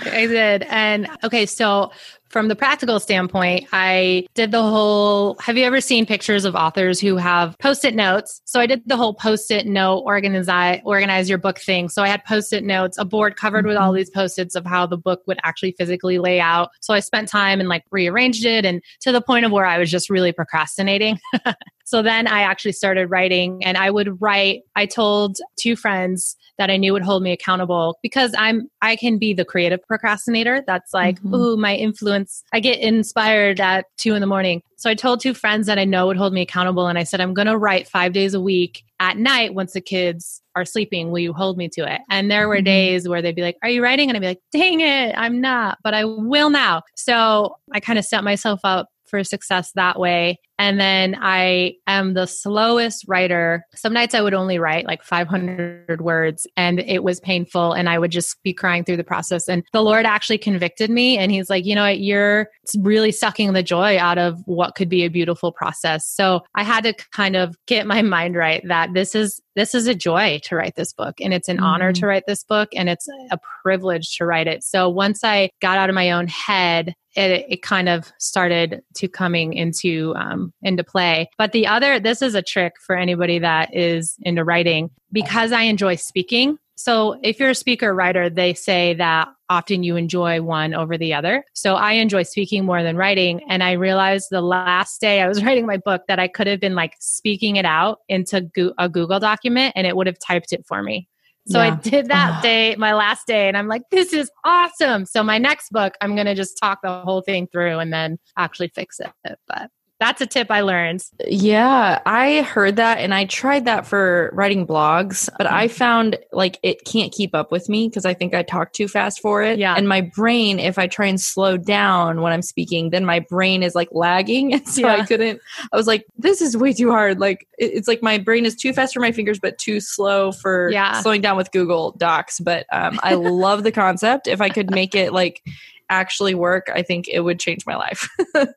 I 0.00 0.26
did. 0.26 0.62
And 0.68 1.08
okay 1.24 1.46
so 1.46 1.92
from 2.28 2.48
the 2.48 2.56
practical 2.56 3.00
standpoint, 3.00 3.66
I 3.72 4.26
did 4.34 4.50
the 4.50 4.62
whole. 4.62 5.36
Have 5.40 5.56
you 5.56 5.64
ever 5.64 5.80
seen 5.80 6.06
pictures 6.06 6.44
of 6.44 6.54
authors 6.54 7.00
who 7.00 7.16
have 7.16 7.56
post 7.58 7.84
it 7.84 7.94
notes? 7.94 8.40
So 8.44 8.60
I 8.60 8.66
did 8.66 8.82
the 8.86 8.96
whole 8.96 9.14
post 9.14 9.50
it 9.50 9.66
note 9.66 10.00
organize 10.00 10.48
organize 10.84 11.28
your 11.28 11.38
book 11.38 11.58
thing. 11.58 11.88
So 11.88 12.02
I 12.02 12.08
had 12.08 12.24
post 12.24 12.52
it 12.52 12.64
notes, 12.64 12.98
a 12.98 13.04
board 13.04 13.36
covered 13.36 13.66
with 13.66 13.76
all 13.76 13.88
mm-hmm. 13.88 13.96
these 13.96 14.10
post 14.10 14.38
its 14.38 14.54
of 14.54 14.66
how 14.66 14.86
the 14.86 14.98
book 14.98 15.22
would 15.26 15.38
actually 15.42 15.72
physically 15.72 16.18
lay 16.18 16.40
out. 16.40 16.70
So 16.80 16.94
I 16.94 17.00
spent 17.00 17.28
time 17.28 17.60
and 17.60 17.68
like 17.68 17.84
rearranged 17.90 18.44
it, 18.44 18.64
and 18.64 18.82
to 19.00 19.12
the 19.12 19.22
point 19.22 19.44
of 19.44 19.52
where 19.52 19.66
I 19.66 19.78
was 19.78 19.90
just 19.90 20.10
really 20.10 20.32
procrastinating. 20.32 21.18
so 21.88 22.02
then 22.02 22.26
I 22.26 22.42
actually 22.42 22.72
started 22.72 23.06
writing, 23.06 23.64
and 23.64 23.78
I 23.78 23.90
would 23.90 24.20
write. 24.20 24.60
I 24.76 24.84
told 24.84 25.38
two 25.58 25.74
friends 25.74 26.36
that 26.58 26.68
I 26.68 26.76
knew 26.76 26.92
would 26.92 27.02
hold 27.02 27.22
me 27.22 27.32
accountable 27.32 27.98
because 28.02 28.34
I'm 28.36 28.68
I 28.82 28.94
can 28.94 29.16
be 29.16 29.32
the 29.32 29.46
creative 29.46 29.82
procrastinator. 29.86 30.62
That's 30.66 30.92
like, 30.92 31.18
mm-hmm. 31.20 31.34
ooh, 31.34 31.56
my 31.56 31.74
influence. 31.74 32.44
I 32.52 32.60
get 32.60 32.78
inspired 32.80 33.58
at 33.58 33.86
two 33.96 34.14
in 34.14 34.20
the 34.20 34.26
morning. 34.26 34.62
So 34.76 34.90
I 34.90 34.94
told 34.94 35.20
two 35.20 35.32
friends 35.32 35.66
that 35.66 35.78
I 35.78 35.86
know 35.86 36.08
would 36.08 36.18
hold 36.18 36.34
me 36.34 36.42
accountable, 36.42 36.88
and 36.88 36.98
I 36.98 37.04
said 37.04 37.22
I'm 37.22 37.32
going 37.32 37.48
to 37.48 37.56
write 37.56 37.88
five 37.88 38.12
days 38.12 38.34
a 38.34 38.40
week 38.40 38.84
at 39.00 39.16
night 39.16 39.54
once 39.54 39.72
the 39.72 39.80
kids 39.80 40.42
are 40.56 40.66
sleeping. 40.66 41.10
Will 41.10 41.20
you 41.20 41.32
hold 41.32 41.56
me 41.56 41.70
to 41.70 41.90
it? 41.90 42.02
And 42.10 42.30
there 42.30 42.48
were 42.48 42.56
mm-hmm. 42.56 42.64
days 42.64 43.08
where 43.08 43.22
they'd 43.22 43.34
be 43.34 43.40
like, 43.40 43.56
"Are 43.62 43.70
you 43.70 43.82
writing?" 43.82 44.10
And 44.10 44.16
I'd 44.18 44.20
be 44.20 44.26
like, 44.26 44.42
"Dang 44.52 44.80
it, 44.80 45.14
I'm 45.16 45.40
not, 45.40 45.78
but 45.82 45.94
I 45.94 46.04
will 46.04 46.50
now." 46.50 46.82
So 46.96 47.56
I 47.72 47.80
kind 47.80 47.98
of 47.98 48.04
set 48.04 48.24
myself 48.24 48.60
up 48.62 48.90
for 49.08 49.24
success 49.24 49.72
that 49.74 49.98
way. 49.98 50.38
And 50.58 50.80
then 50.80 51.16
I 51.20 51.74
am 51.86 52.14
the 52.14 52.26
slowest 52.26 53.04
writer. 53.06 53.64
Some 53.76 53.92
nights 53.92 54.14
I 54.14 54.20
would 54.20 54.34
only 54.34 54.58
write 54.58 54.86
like 54.86 55.04
500 55.04 56.00
words 56.00 56.46
and 56.56 56.80
it 56.80 57.04
was 57.04 57.20
painful 57.20 57.72
and 57.72 57.88
I 57.88 57.98
would 57.98 58.10
just 58.10 58.42
be 58.42 58.52
crying 58.52 58.84
through 58.84 58.96
the 58.96 59.04
process. 59.04 59.48
And 59.48 59.62
the 59.72 59.82
Lord 59.82 60.04
actually 60.04 60.38
convicted 60.38 60.90
me 60.90 61.16
and 61.16 61.30
he's 61.30 61.48
like, 61.48 61.64
you 61.64 61.76
know 61.76 61.84
what, 61.84 62.00
you're 62.00 62.48
really 62.80 63.12
sucking 63.12 63.52
the 63.52 63.62
joy 63.62 63.98
out 63.98 64.18
of 64.18 64.40
what 64.46 64.74
could 64.74 64.88
be 64.88 65.04
a 65.04 65.08
beautiful 65.08 65.52
process. 65.52 66.06
So 66.08 66.40
I 66.56 66.64
had 66.64 66.82
to 66.84 66.94
kind 67.12 67.36
of 67.36 67.54
get 67.66 67.86
my 67.86 68.02
mind 68.02 68.34
right 68.34 68.62
that 68.66 68.94
this 68.94 69.14
is 69.14 69.40
this 69.54 69.74
is 69.74 69.88
a 69.88 69.94
joy 69.94 70.40
to 70.44 70.54
write 70.54 70.76
this 70.76 70.92
book 70.92 71.20
and 71.20 71.34
it's 71.34 71.48
an 71.48 71.56
mm-hmm. 71.56 71.66
honor 71.66 71.92
to 71.92 72.06
write 72.06 72.24
this 72.26 72.44
book 72.44 72.68
and 72.74 72.88
it's 72.88 73.08
a 73.30 73.38
privilege 73.62 74.16
to 74.16 74.24
write 74.24 74.46
it. 74.46 74.62
So 74.62 74.88
once 74.88 75.24
I 75.24 75.50
got 75.60 75.78
out 75.78 75.88
of 75.88 75.94
my 75.94 76.12
own 76.12 76.28
head 76.28 76.94
it, 77.14 77.46
it, 77.48 77.62
kind 77.62 77.88
of 77.88 78.12
started 78.18 78.82
to 78.94 79.08
coming 79.08 79.52
into 79.52 80.14
um, 80.16 80.52
into 80.62 80.84
play. 80.84 81.30
But 81.38 81.52
the 81.52 81.66
other, 81.66 81.98
this 81.98 82.22
is 82.22 82.34
a 82.34 82.42
trick 82.42 82.74
for 82.80 82.96
anybody 82.96 83.38
that 83.38 83.74
is 83.74 84.16
into 84.22 84.44
writing 84.44 84.90
because 85.12 85.52
I 85.52 85.62
enjoy 85.62 85.96
speaking. 85.96 86.58
So 86.76 87.18
if 87.24 87.40
you're 87.40 87.50
a 87.50 87.56
speaker 87.56 87.92
writer, 87.92 88.30
they 88.30 88.54
say 88.54 88.94
that 88.94 89.28
often 89.48 89.82
you 89.82 89.96
enjoy 89.96 90.42
one 90.42 90.74
over 90.74 90.96
the 90.96 91.12
other. 91.12 91.44
So 91.52 91.74
I 91.74 91.92
enjoy 91.94 92.22
speaking 92.22 92.64
more 92.64 92.84
than 92.84 92.96
writing. 92.96 93.40
And 93.48 93.64
I 93.64 93.72
realized 93.72 94.28
the 94.30 94.42
last 94.42 95.00
day 95.00 95.20
I 95.20 95.26
was 95.26 95.42
writing 95.44 95.66
my 95.66 95.78
book 95.78 96.02
that 96.06 96.20
I 96.20 96.28
could 96.28 96.46
have 96.46 96.60
been 96.60 96.76
like 96.76 96.94
speaking 97.00 97.56
it 97.56 97.64
out 97.64 98.00
into 98.08 98.48
a 98.78 98.88
Google 98.88 99.18
document 99.18 99.72
and 99.74 99.86
it 99.86 99.96
would 99.96 100.06
have 100.06 100.18
typed 100.20 100.52
it 100.52 100.64
for 100.66 100.82
me. 100.82 101.08
So 101.48 101.62
yeah. 101.62 101.72
I 101.72 101.76
did 101.76 102.06
that 102.08 102.42
day, 102.42 102.76
my 102.76 102.92
last 102.92 103.26
day, 103.26 103.48
and 103.48 103.56
I'm 103.56 103.68
like, 103.68 103.82
this 103.90 104.12
is 104.12 104.30
awesome. 104.44 105.06
So 105.06 105.22
my 105.22 105.38
next 105.38 105.70
book, 105.70 105.94
I'm 106.00 106.14
going 106.14 106.26
to 106.26 106.34
just 106.34 106.58
talk 106.58 106.80
the 106.82 107.00
whole 107.00 107.22
thing 107.22 107.48
through 107.50 107.78
and 107.78 107.92
then 107.92 108.18
actually 108.36 108.68
fix 108.68 109.00
it. 109.00 109.38
But 109.46 109.70
That's 110.00 110.20
a 110.20 110.26
tip 110.26 110.48
I 110.50 110.60
learned. 110.60 111.04
Yeah, 111.26 112.00
I 112.06 112.42
heard 112.42 112.76
that 112.76 112.98
and 112.98 113.12
I 113.12 113.24
tried 113.24 113.64
that 113.64 113.84
for 113.84 114.30
writing 114.32 114.64
blogs, 114.64 115.28
but 115.38 115.48
I 115.48 115.66
found 115.66 116.16
like 116.30 116.60
it 116.62 116.84
can't 116.84 117.12
keep 117.12 117.34
up 117.34 117.50
with 117.50 117.68
me 117.68 117.88
because 117.88 118.04
I 118.04 118.14
think 118.14 118.32
I 118.32 118.44
talk 118.44 118.72
too 118.72 118.86
fast 118.86 119.20
for 119.20 119.42
it. 119.42 119.58
Yeah. 119.58 119.74
And 119.74 119.88
my 119.88 120.02
brain, 120.02 120.60
if 120.60 120.78
I 120.78 120.86
try 120.86 121.06
and 121.06 121.20
slow 121.20 121.56
down 121.56 122.20
when 122.20 122.32
I'm 122.32 122.42
speaking, 122.42 122.90
then 122.90 123.04
my 123.04 123.18
brain 123.18 123.64
is 123.64 123.74
like 123.74 123.88
lagging. 123.92 124.52
And 124.58 124.68
so 124.68 124.86
I 124.88 125.04
couldn't, 125.04 125.40
I 125.72 125.76
was 125.76 125.86
like, 125.88 126.06
this 126.16 126.40
is 126.40 126.56
way 126.56 126.72
too 126.72 126.90
hard. 126.90 127.18
Like 127.18 127.48
it's 127.58 127.88
like 127.88 128.02
my 128.02 128.18
brain 128.18 128.44
is 128.44 128.54
too 128.54 128.72
fast 128.72 128.94
for 128.94 129.00
my 129.00 129.10
fingers, 129.12 129.40
but 129.40 129.58
too 129.58 129.80
slow 129.80 130.30
for 130.30 130.70
Yeah. 130.70 131.00
slowing 131.00 131.22
down 131.22 131.36
with 131.36 131.50
Google 131.50 131.92
Docs. 131.92 132.38
But 132.40 132.66
um, 132.72 133.00
I 133.02 133.14
love 133.14 133.62
the 133.64 133.72
concept. 133.72 134.28
If 134.28 134.40
I 134.40 134.48
could 134.48 134.70
make 134.70 134.94
it 134.94 135.12
like 135.12 135.42
actually 135.90 136.34
work, 136.34 136.68
I 136.74 136.82
think 136.82 137.08
it 137.08 137.20
would 137.20 137.38
change 137.40 137.64
my 137.66 137.76
life. 137.76 138.08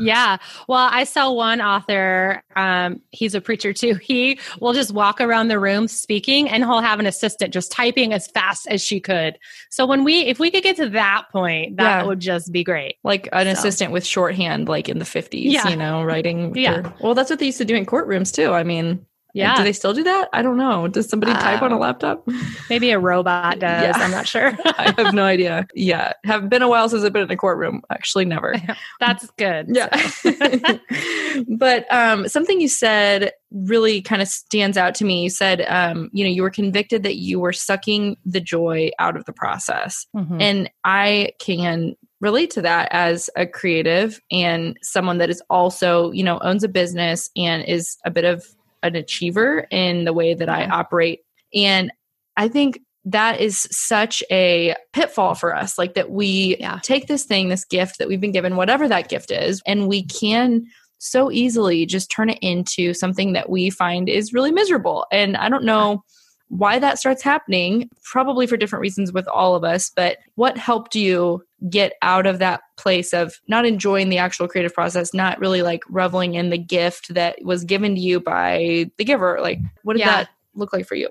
Yeah. 0.00 0.36
Well, 0.68 0.88
I 0.92 1.02
saw 1.04 1.32
one 1.32 1.60
author, 1.60 2.40
um, 2.54 3.02
he's 3.10 3.34
a 3.34 3.40
preacher 3.40 3.72
too. 3.72 3.94
He 4.08 4.38
will 4.60 4.72
just 4.72 4.92
walk 4.92 5.20
around 5.20 5.48
the 5.48 5.58
room 5.58 5.86
speaking 5.88 6.48
and 6.48 6.64
he'll 6.64 6.80
have 6.80 6.98
an 7.00 7.06
assistant 7.06 7.52
just 7.52 7.70
typing 7.72 8.12
as 8.12 8.26
fast 8.28 8.66
as 8.68 8.80
she 8.82 9.00
could. 9.00 9.38
So 9.70 9.84
when 9.86 10.04
we 10.04 10.20
if 10.20 10.38
we 10.38 10.50
could 10.50 10.62
get 10.62 10.76
to 10.76 10.88
that 10.90 11.24
point, 11.32 11.76
that 11.76 12.00
Yeah. 12.00 12.04
would 12.04 12.20
just 12.20 12.52
be 12.52 12.62
great. 12.64 12.96
like 13.04 13.28
an 13.32 13.46
So. 13.46 13.52
assistant 13.52 13.92
with 13.92 14.06
shorthand, 14.06 14.68
like 14.68 14.88
in 14.88 14.98
the 14.98 15.04
50s, 15.04 15.50
Yeah. 15.52 15.68
you 15.68 15.76
know, 15.76 16.02
writing. 16.04 16.54
Yeah. 16.56 16.92
well, 17.00 17.14
that's 17.14 17.28
what 17.30 17.38
they 17.38 17.46
used 17.46 17.58
to 17.58 17.64
do 17.64 17.74
in 17.74 17.84
courtrooms 17.84 18.32
too. 18.32 18.52
I 18.52 18.62
mean, 18.62 19.04
Yeah. 19.34 19.56
Do 19.56 19.62
they 19.62 19.72
still 19.72 19.92
do 19.92 20.02
that? 20.04 20.28
I 20.32 20.42
don't 20.42 20.56
know. 20.56 20.88
Does 20.88 21.08
somebody 21.08 21.32
type 21.34 21.62
on 21.62 21.70
a 21.70 21.76
Uh, 21.76 21.78
laptop? 21.78 22.26
Maybe 22.70 22.90
a 22.90 22.98
robot 22.98 23.58
does. 23.60 23.82
Yeah. 23.84 23.92
I'm 23.94 24.10
not 24.10 24.26
sure. 24.26 24.56
I 24.64 24.94
have 24.96 25.14
no 25.14 25.24
idea. 25.24 25.66
Yeah. 25.74 26.12
Have 26.24 26.48
been 26.48 26.62
a 26.62 26.68
while 26.68 26.88
since 26.88 27.04
I've 27.04 27.12
been 27.12 27.22
in 27.22 27.30
a 27.30 27.36
courtroom. 27.36 27.82
Actually, 27.90 28.24
never. 28.24 28.54
That's 29.00 29.30
good. 29.38 29.66
Yeah. 29.70 29.88
but 31.48 31.86
um, 31.92 32.28
something 32.28 32.60
you 32.60 32.68
said 32.68 33.32
really 33.50 34.02
kind 34.02 34.22
of 34.22 34.28
stands 34.28 34.76
out 34.76 34.94
to 34.96 35.04
me. 35.04 35.22
You 35.24 35.30
said, 35.30 35.62
um, 35.68 36.10
you 36.12 36.24
know, 36.24 36.30
you 36.30 36.42
were 36.42 36.50
convicted 36.50 37.02
that 37.02 37.16
you 37.16 37.40
were 37.40 37.52
sucking 37.52 38.16
the 38.24 38.40
joy 38.40 38.90
out 38.98 39.16
of 39.16 39.24
the 39.24 39.32
process. 39.32 40.06
Mhm. 40.16 40.40
And 40.40 40.70
I 40.84 41.32
can 41.38 41.96
relate 42.20 42.50
to 42.50 42.62
that 42.62 42.88
as 42.90 43.30
a 43.36 43.46
creative 43.46 44.20
and 44.32 44.76
someone 44.82 45.18
that 45.18 45.30
is 45.30 45.40
also, 45.50 46.10
you 46.10 46.24
know, 46.24 46.38
owns 46.42 46.64
a 46.64 46.68
business 46.68 47.30
and 47.36 47.64
is 47.64 47.96
a 48.04 48.10
bit 48.10 48.24
of 48.24 48.44
an 48.82 48.96
achiever 48.96 49.66
in 49.70 50.04
the 50.04 50.12
way 50.12 50.34
that 50.34 50.48
I 50.48 50.66
operate. 50.66 51.20
And 51.54 51.90
I 52.36 52.48
think 52.48 52.80
that 53.04 53.40
is 53.40 53.66
such 53.70 54.22
a 54.30 54.74
pitfall 54.92 55.34
for 55.34 55.54
us 55.54 55.78
like 55.78 55.94
that 55.94 56.10
we 56.10 56.56
Yeah. 56.60 56.78
take 56.82 57.06
this 57.06 57.24
thing 57.24 57.48
this 57.48 57.64
gift 57.64 57.98
that 57.98 58.08
we've 58.08 58.20
been 58.20 58.32
given 58.32 58.56
whatever 58.56 58.86
that 58.88 59.08
gift 59.08 59.30
is 59.30 59.62
and 59.66 59.88
we 59.88 60.04
can 60.04 60.64
so 60.98 61.30
easily 61.30 61.86
just 61.86 62.10
turn 62.10 62.28
it 62.28 62.38
into 62.42 62.92
something 62.92 63.32
that 63.32 63.48
we 63.48 63.70
find 63.70 64.08
is 64.08 64.32
really 64.32 64.50
miserable 64.52 65.06
and 65.12 65.36
i 65.36 65.48
don't 65.48 65.64
know 65.64 66.02
why 66.48 66.78
that 66.78 66.98
starts 66.98 67.22
happening 67.22 67.88
probably 68.04 68.46
for 68.46 68.56
different 68.56 68.80
reasons 68.82 69.12
with 69.12 69.28
all 69.28 69.54
of 69.54 69.64
us 69.64 69.90
but 69.94 70.18
what 70.34 70.58
helped 70.58 70.94
you 70.96 71.42
get 71.68 71.94
out 72.02 72.26
of 72.26 72.38
that 72.38 72.60
place 72.76 73.12
of 73.12 73.34
not 73.48 73.66
enjoying 73.66 74.08
the 74.08 74.18
actual 74.18 74.46
creative 74.46 74.72
process 74.74 75.12
not 75.12 75.38
really 75.40 75.62
like 75.62 75.82
reveling 75.88 76.34
in 76.34 76.50
the 76.50 76.58
gift 76.58 77.12
that 77.14 77.36
was 77.42 77.64
given 77.64 77.94
to 77.94 78.00
you 78.00 78.20
by 78.20 78.88
the 78.96 79.04
giver 79.04 79.38
like 79.40 79.58
what 79.82 79.94
did 79.94 80.00
Yeah. 80.00 80.06
that 80.22 80.28
look 80.54 80.72
like 80.72 80.86
for 80.86 80.94
you 80.94 81.08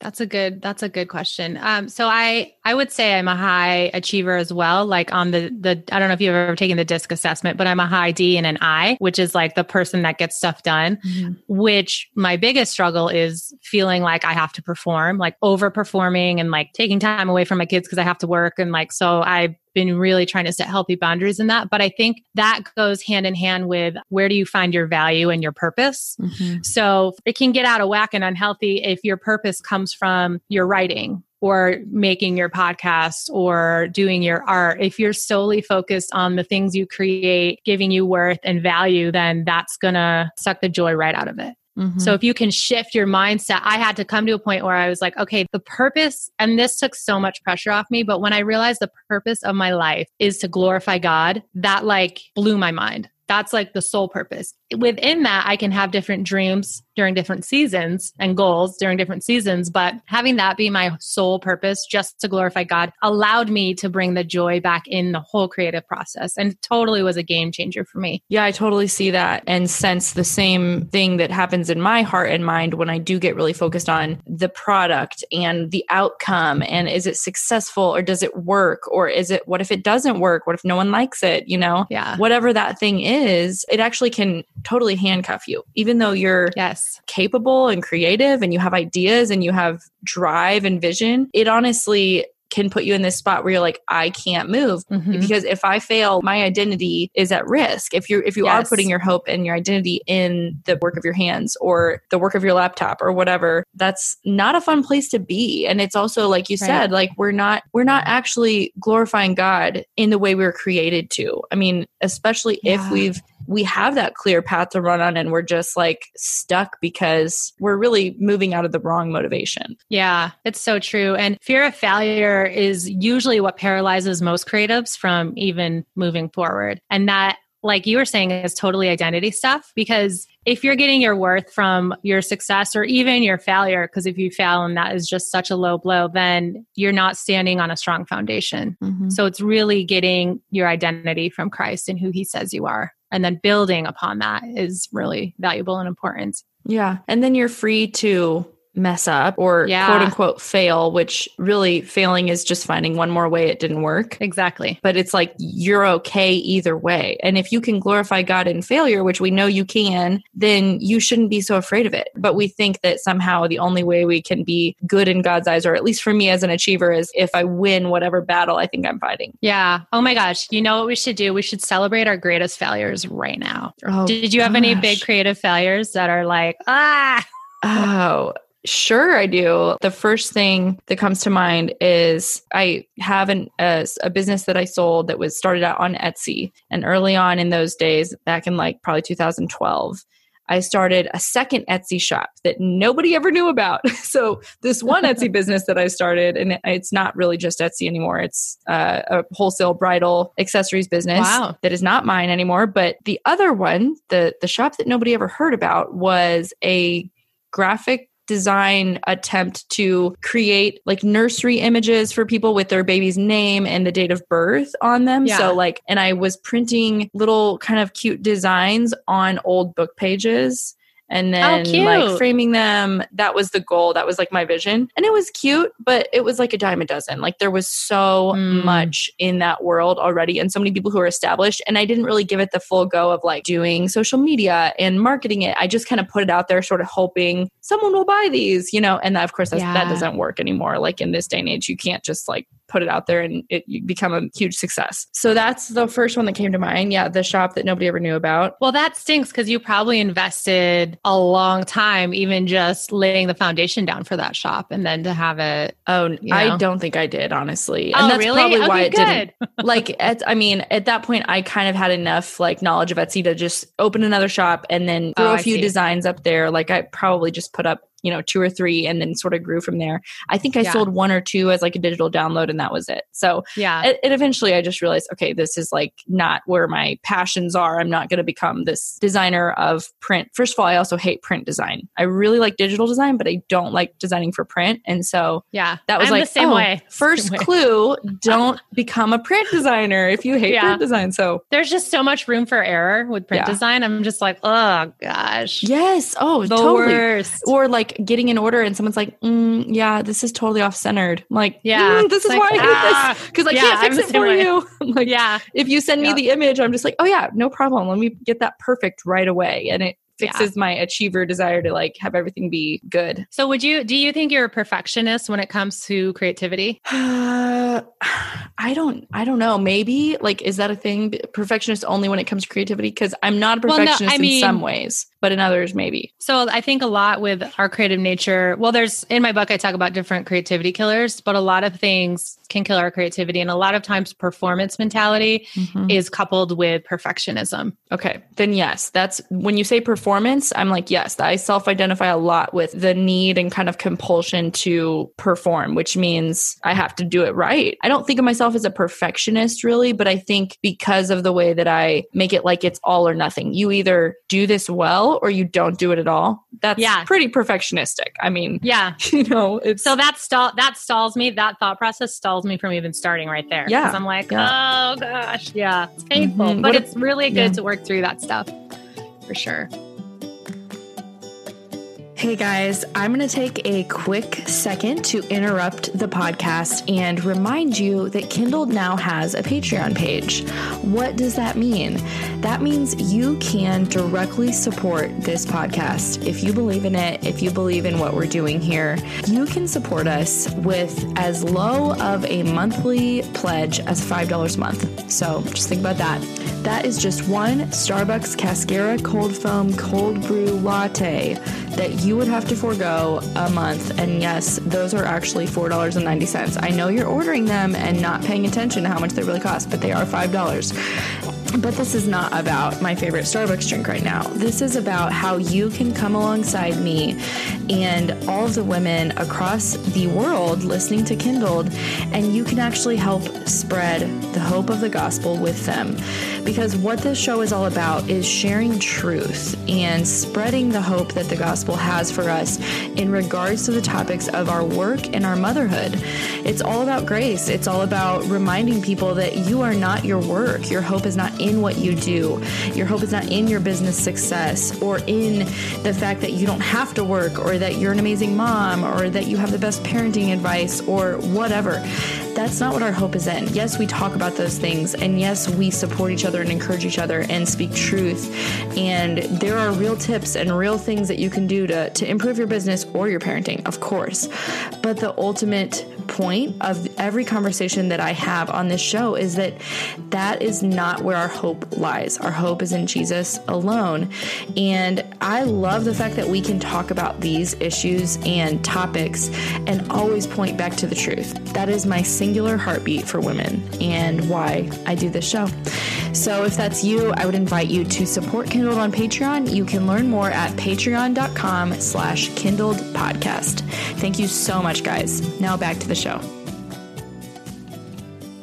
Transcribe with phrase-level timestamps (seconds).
[0.00, 1.58] That's a good that's a good question.
[1.62, 5.50] Um so I I would say I'm a high achiever as well like on the
[5.58, 8.10] the I don't know if you've ever taken the disc assessment but I'm a high
[8.10, 10.98] D and an I which is like the person that gets stuff done
[11.46, 16.72] which my biggest struggle is feeling like I have to perform like overperforming and like
[16.72, 19.54] taking time away from my kids because I have to work and like so I've
[19.74, 23.26] been really trying to set healthy boundaries in that but I think that goes hand
[23.26, 26.62] in hand with where do you find your value and your purpose mm-hmm.
[26.62, 30.66] so it can get out of whack and unhealthy if your purpose comes from your
[30.66, 34.80] writing or making your podcast or doing your art.
[34.80, 39.44] If you're solely focused on the things you create, giving you worth and value, then
[39.44, 41.54] that's going to suck the joy right out of it.
[41.78, 41.98] Mm-hmm.
[41.98, 44.76] So if you can shift your mindset, I had to come to a point where
[44.76, 48.20] I was like, okay, the purpose, and this took so much pressure off me, but
[48.20, 52.56] when I realized the purpose of my life is to glorify God, that like blew
[52.56, 53.08] my mind.
[53.28, 54.54] That's like the sole purpose.
[54.76, 59.70] Within that, I can have different dreams during different seasons and goals during different seasons,
[59.70, 64.14] but having that be my sole purpose just to glorify God allowed me to bring
[64.14, 67.98] the joy back in the whole creative process and totally was a game changer for
[67.98, 68.22] me.
[68.28, 72.30] Yeah, I totally see that and sense the same thing that happens in my heart
[72.30, 76.88] and mind when I do get really focused on the product and the outcome and
[76.88, 80.46] is it successful or does it work or is it what if it doesn't work?
[80.46, 81.48] What if no one likes it?
[81.48, 82.16] You know, Yeah.
[82.18, 83.13] whatever that thing is,
[83.70, 87.00] it actually can totally handcuff you, even though you're Yes.
[87.06, 91.28] capable and creative and you have ideas and you have drive and vision.
[91.32, 95.20] It honestly can put you in this spot where you're like, I can't move Mhm.
[95.20, 97.92] because if I fail, my identity is at risk.
[97.92, 101.04] If you if you are putting your hope and your identity in the work of
[101.04, 105.08] your hands or the work of your laptop or whatever, that's not a fun place
[105.08, 105.66] to be.
[105.66, 106.66] And it's also like you Right.
[106.66, 111.10] said, like we're not we're not actually glorifying God in the way we were created
[111.10, 111.42] to.
[111.50, 115.42] I mean, especially if we've we have that clear path to run on and we're
[115.42, 119.76] just like stuck because we're really moving out of the wrong motivation.
[119.88, 121.14] Yeah, it's so true.
[121.14, 126.80] And fear of failure is usually what paralyzes most creatives from even moving forward.
[126.90, 131.16] And that, like you were saying, is totally identity stuff because if you're getting your
[131.16, 135.06] worth from your success or even your failure, because if you fail and that is
[135.06, 138.76] just such a low blow, then you're not standing on a strong foundation.
[138.82, 139.10] Mm-hmm.
[139.10, 142.92] So it's really getting your identity from Christ and who he says you are.
[143.10, 146.42] And then building upon that is really valuable and important.
[146.66, 146.98] Yeah.
[147.06, 149.86] And then you're free to mess up or Yeah.
[149.86, 154.16] quote unquote fail, which really failing is just finding one more way it didn't work.
[154.20, 154.78] Exactly.
[154.82, 157.16] But it's like you're okay either way.
[157.22, 161.00] And if you can glorify God in failure, which we know you can, then you
[161.00, 162.08] shouldn't be so afraid of it.
[162.16, 165.64] But we think that somehow the only way we can be good in God's eyes,
[165.66, 168.66] or at least for me as an achiever, is if I win whatever battle I
[168.66, 169.36] think I'm fighting.
[169.40, 169.80] Yeah.
[169.92, 170.48] Oh my gosh.
[170.50, 171.32] You know what we should do?
[171.32, 173.74] We should celebrate our greatest failures right now.
[173.86, 177.24] Oh, Did you have any big creative failures that are like, ah,
[177.66, 178.34] Oh,
[178.66, 179.76] Sure, I do.
[179.82, 184.56] The first thing that comes to mind is I have an, a, a business that
[184.56, 186.50] I sold that was started out on Etsy.
[186.70, 189.98] And early on in those days, back in like probably 2012,
[190.48, 193.80] I started a second Etsy shop that nobody ever knew about.
[194.14, 198.20] So this one Etsy business that I started, and it's not really just Etsy anymore.
[198.20, 201.56] It's uh, a wholesale bridal accessories business Wow.
[201.62, 202.66] that is not mine anymore.
[202.66, 207.10] But the other one, the the shop that nobody ever heard about, was a
[207.50, 213.86] graphic design attempt to create like nursery images for people with their baby's name and
[213.86, 215.26] the date of birth on them.
[215.26, 215.38] Yeah.
[215.38, 220.74] So like and I was printing little kind of cute designs on old book pages
[221.10, 221.84] and then cute.
[221.84, 223.02] like framing them.
[223.12, 223.92] That was the goal.
[223.92, 224.88] That was like my vision.
[224.96, 227.20] And it was cute, but it was like a dime a dozen.
[227.20, 228.64] Like there was so Mm.
[228.64, 231.62] much in that world already and so many people who are established.
[231.66, 235.00] And I didn't really give it the full go of like doing social media and
[235.00, 235.56] marketing it.
[235.60, 238.72] I just kind of put it out there, sort of hoping someone will buy these,
[238.72, 240.78] you know, and that, of course that's, that doesn't work anymore.
[240.78, 243.44] Like in this day and age, you can't just like put it out there and
[243.48, 245.06] it you become a huge success.
[245.12, 246.92] So that's the first one that came to mind.
[246.92, 248.56] Yeah, the shop that nobody ever knew about.
[248.60, 253.84] Well, that stinks because you probably invested a long time, even just laying the foundation
[253.84, 255.76] down for that shop, and then to have it.
[255.86, 257.94] Oh, You I don't think I did, honestly.
[257.94, 258.40] oh, and that's really?
[258.40, 259.04] probably okay, why it good.
[259.06, 259.32] didn't.
[259.64, 262.98] like at, I mean, at that point I kind of had enough like knowledge of
[262.98, 266.22] Etsy to just open another shop and then oh, throw Oh, a few designs up
[266.24, 266.50] there.
[266.50, 269.42] Like I probably just put up, you know, two or three and then sort of
[269.42, 270.00] grew from there.
[270.28, 270.72] I think I Yeah.
[270.72, 273.04] sold one or two as like a digital download and that was it.
[273.12, 273.82] So Yeah.
[273.84, 277.80] it, it eventually I just realized, okay, this is like not where my passions are.
[277.80, 280.28] I'm not going to become this designer of print.
[280.34, 281.88] First of all, I also hate print design.
[281.96, 284.82] I really like digital design, but I don't like designing for print.
[284.86, 285.78] And so yeah.
[285.88, 286.82] that was I'm like the same oh, way.
[286.90, 287.38] First Same way.
[287.38, 290.62] clue: don't become a print designer if you hate Yeah.
[290.62, 291.12] print design.
[291.12, 293.50] So There's just so much room for error with print Yeah.
[293.52, 293.82] design.
[293.82, 296.92] I'm just like, oh gosh, yes, oh, the totally.
[296.92, 297.42] worst.
[297.46, 301.24] Or like getting an order and someone's like, mm, "Yeah, this is totally off centered."
[301.30, 302.02] Like, Yeah.
[302.02, 303.14] "Mm, this is like, why I ah.
[303.14, 304.40] hate this because I Yeah, can't I'm fix it for way.
[304.42, 304.68] you.
[304.80, 305.38] I'm like, yeah.
[305.54, 306.16] if you send me Yep.
[306.16, 307.88] the image, I'm just like, "Oh yeah, no problem.
[307.88, 310.30] Let me get that perfect right away," and it Yeah.
[310.30, 313.26] fixes my achiever desire to like have everything be good.
[313.30, 313.82] So, would you?
[313.84, 316.80] Do you think you're a perfectionist when it comes to creativity?
[318.58, 319.06] I don't.
[319.12, 319.58] I don't know.
[319.58, 321.14] Maybe like is that a thing?
[321.32, 322.88] Perfectionist only when it comes to creativity?
[322.88, 326.14] Because I'm not a Well, no, perfectionist in mean- some ways, but in others maybe.
[326.18, 328.56] So I think a lot with our creative nature.
[328.58, 331.74] Well, there's in my book I talk about different creativity killers, but a lot of
[331.76, 335.90] things can kill our creativity, and a lot of times performance mentality Mm-hmm.
[335.90, 337.76] is coupled with perfectionism.
[337.92, 340.52] Okay, then yes, that's when you say performance.
[340.56, 345.10] I'm like yes, I self-identify a lot with the need and kind of compulsion to
[345.16, 347.76] perform, which means I have to do it right.
[347.82, 351.32] I don't think of myself as a perfectionist really, but I think because of the
[351.32, 353.54] way that I make it like it's all or nothing.
[353.54, 356.44] You either do this well or you don't do it at all.
[356.60, 357.04] That's Yeah.
[357.04, 358.08] pretty perfectionistic.
[358.20, 358.94] I mean, Yeah.
[359.12, 361.30] you know, it's So that stall that stalls me.
[361.30, 363.66] That thought process stalls me from even starting right there.
[363.68, 364.94] Yeah, I'm like, yeah.
[364.94, 366.62] oh gosh, yeah, it's painful, Mhm.
[366.62, 367.52] but What it's really good yeah.
[367.52, 368.48] to work through that stuff
[369.26, 369.68] for sure.
[372.24, 377.78] Hey guys, I'm going to take a quick second to interrupt the podcast and remind
[377.78, 380.48] you that Kindled now has a Patreon page.
[380.80, 382.00] What does that mean?
[382.40, 386.26] That means you can directly support this podcast.
[386.26, 389.68] If you believe in it, if you believe in what we're doing here, you can
[389.68, 395.10] support us with as low of a monthly pledge as $5 a month.
[395.12, 396.22] So just think about that.
[396.64, 401.34] That is just one Starbucks Cascara cold foam cold brew latte
[401.76, 403.98] that you would have to forego a month.
[403.98, 406.62] And yes, those are actually $4.90.
[406.62, 409.70] I know you're ordering them and not paying attention to how much they really cost,
[409.70, 411.43] but they are $5.
[411.58, 414.24] But this is not about my favorite Starbucks drink right now.
[414.24, 417.18] This is about how you can come alongside me
[417.70, 421.72] and all of the women across the world listening to Kindled,
[422.12, 424.02] and you can actually help spread
[424.34, 425.96] the hope of the gospel with them.
[426.44, 431.28] Because what this show is all about is sharing truth and spreading the hope that
[431.28, 432.58] the gospel has for us
[432.96, 435.94] in regards to the topics of our work and our motherhood.
[436.44, 437.48] It's all about grace.
[437.48, 440.70] It's all about reminding people that you are not your work.
[440.70, 442.42] Your hope is not in what you do.
[442.72, 445.40] Your hope is not in your business success or in
[445.82, 449.10] the fact that you don't have to work or that you're an amazing mom or
[449.10, 451.84] that you have the best parenting advice or whatever.
[452.34, 453.46] That's not what our hope is in.
[453.48, 456.98] Yes, we talk about those things, and yes, we support each other and encourage each
[456.98, 458.28] other and speak truth.
[458.76, 462.36] And there are real tips and real things that you can do to, to improve
[462.36, 464.28] your business or your parenting, of course.
[464.82, 469.54] But the ultimate point of every conversation that I have on this show is that
[470.10, 472.18] that is not where our hope lies.
[472.18, 474.10] Our hope is in Jesus alone.
[474.56, 479.30] And I love the fact that we can talk about these issues and topics
[479.66, 481.34] and always point back to the truth.
[481.54, 485.46] That is my singular heartbeat for women and why I do this show.
[486.14, 489.54] So if that's you, I would invite you to support Kindled on Patreon.
[489.54, 493.60] You can learn more at patreon.com slash kindled podcast.
[494.00, 495.38] Thank you so much, guys.
[495.38, 496.18] Now back to the show.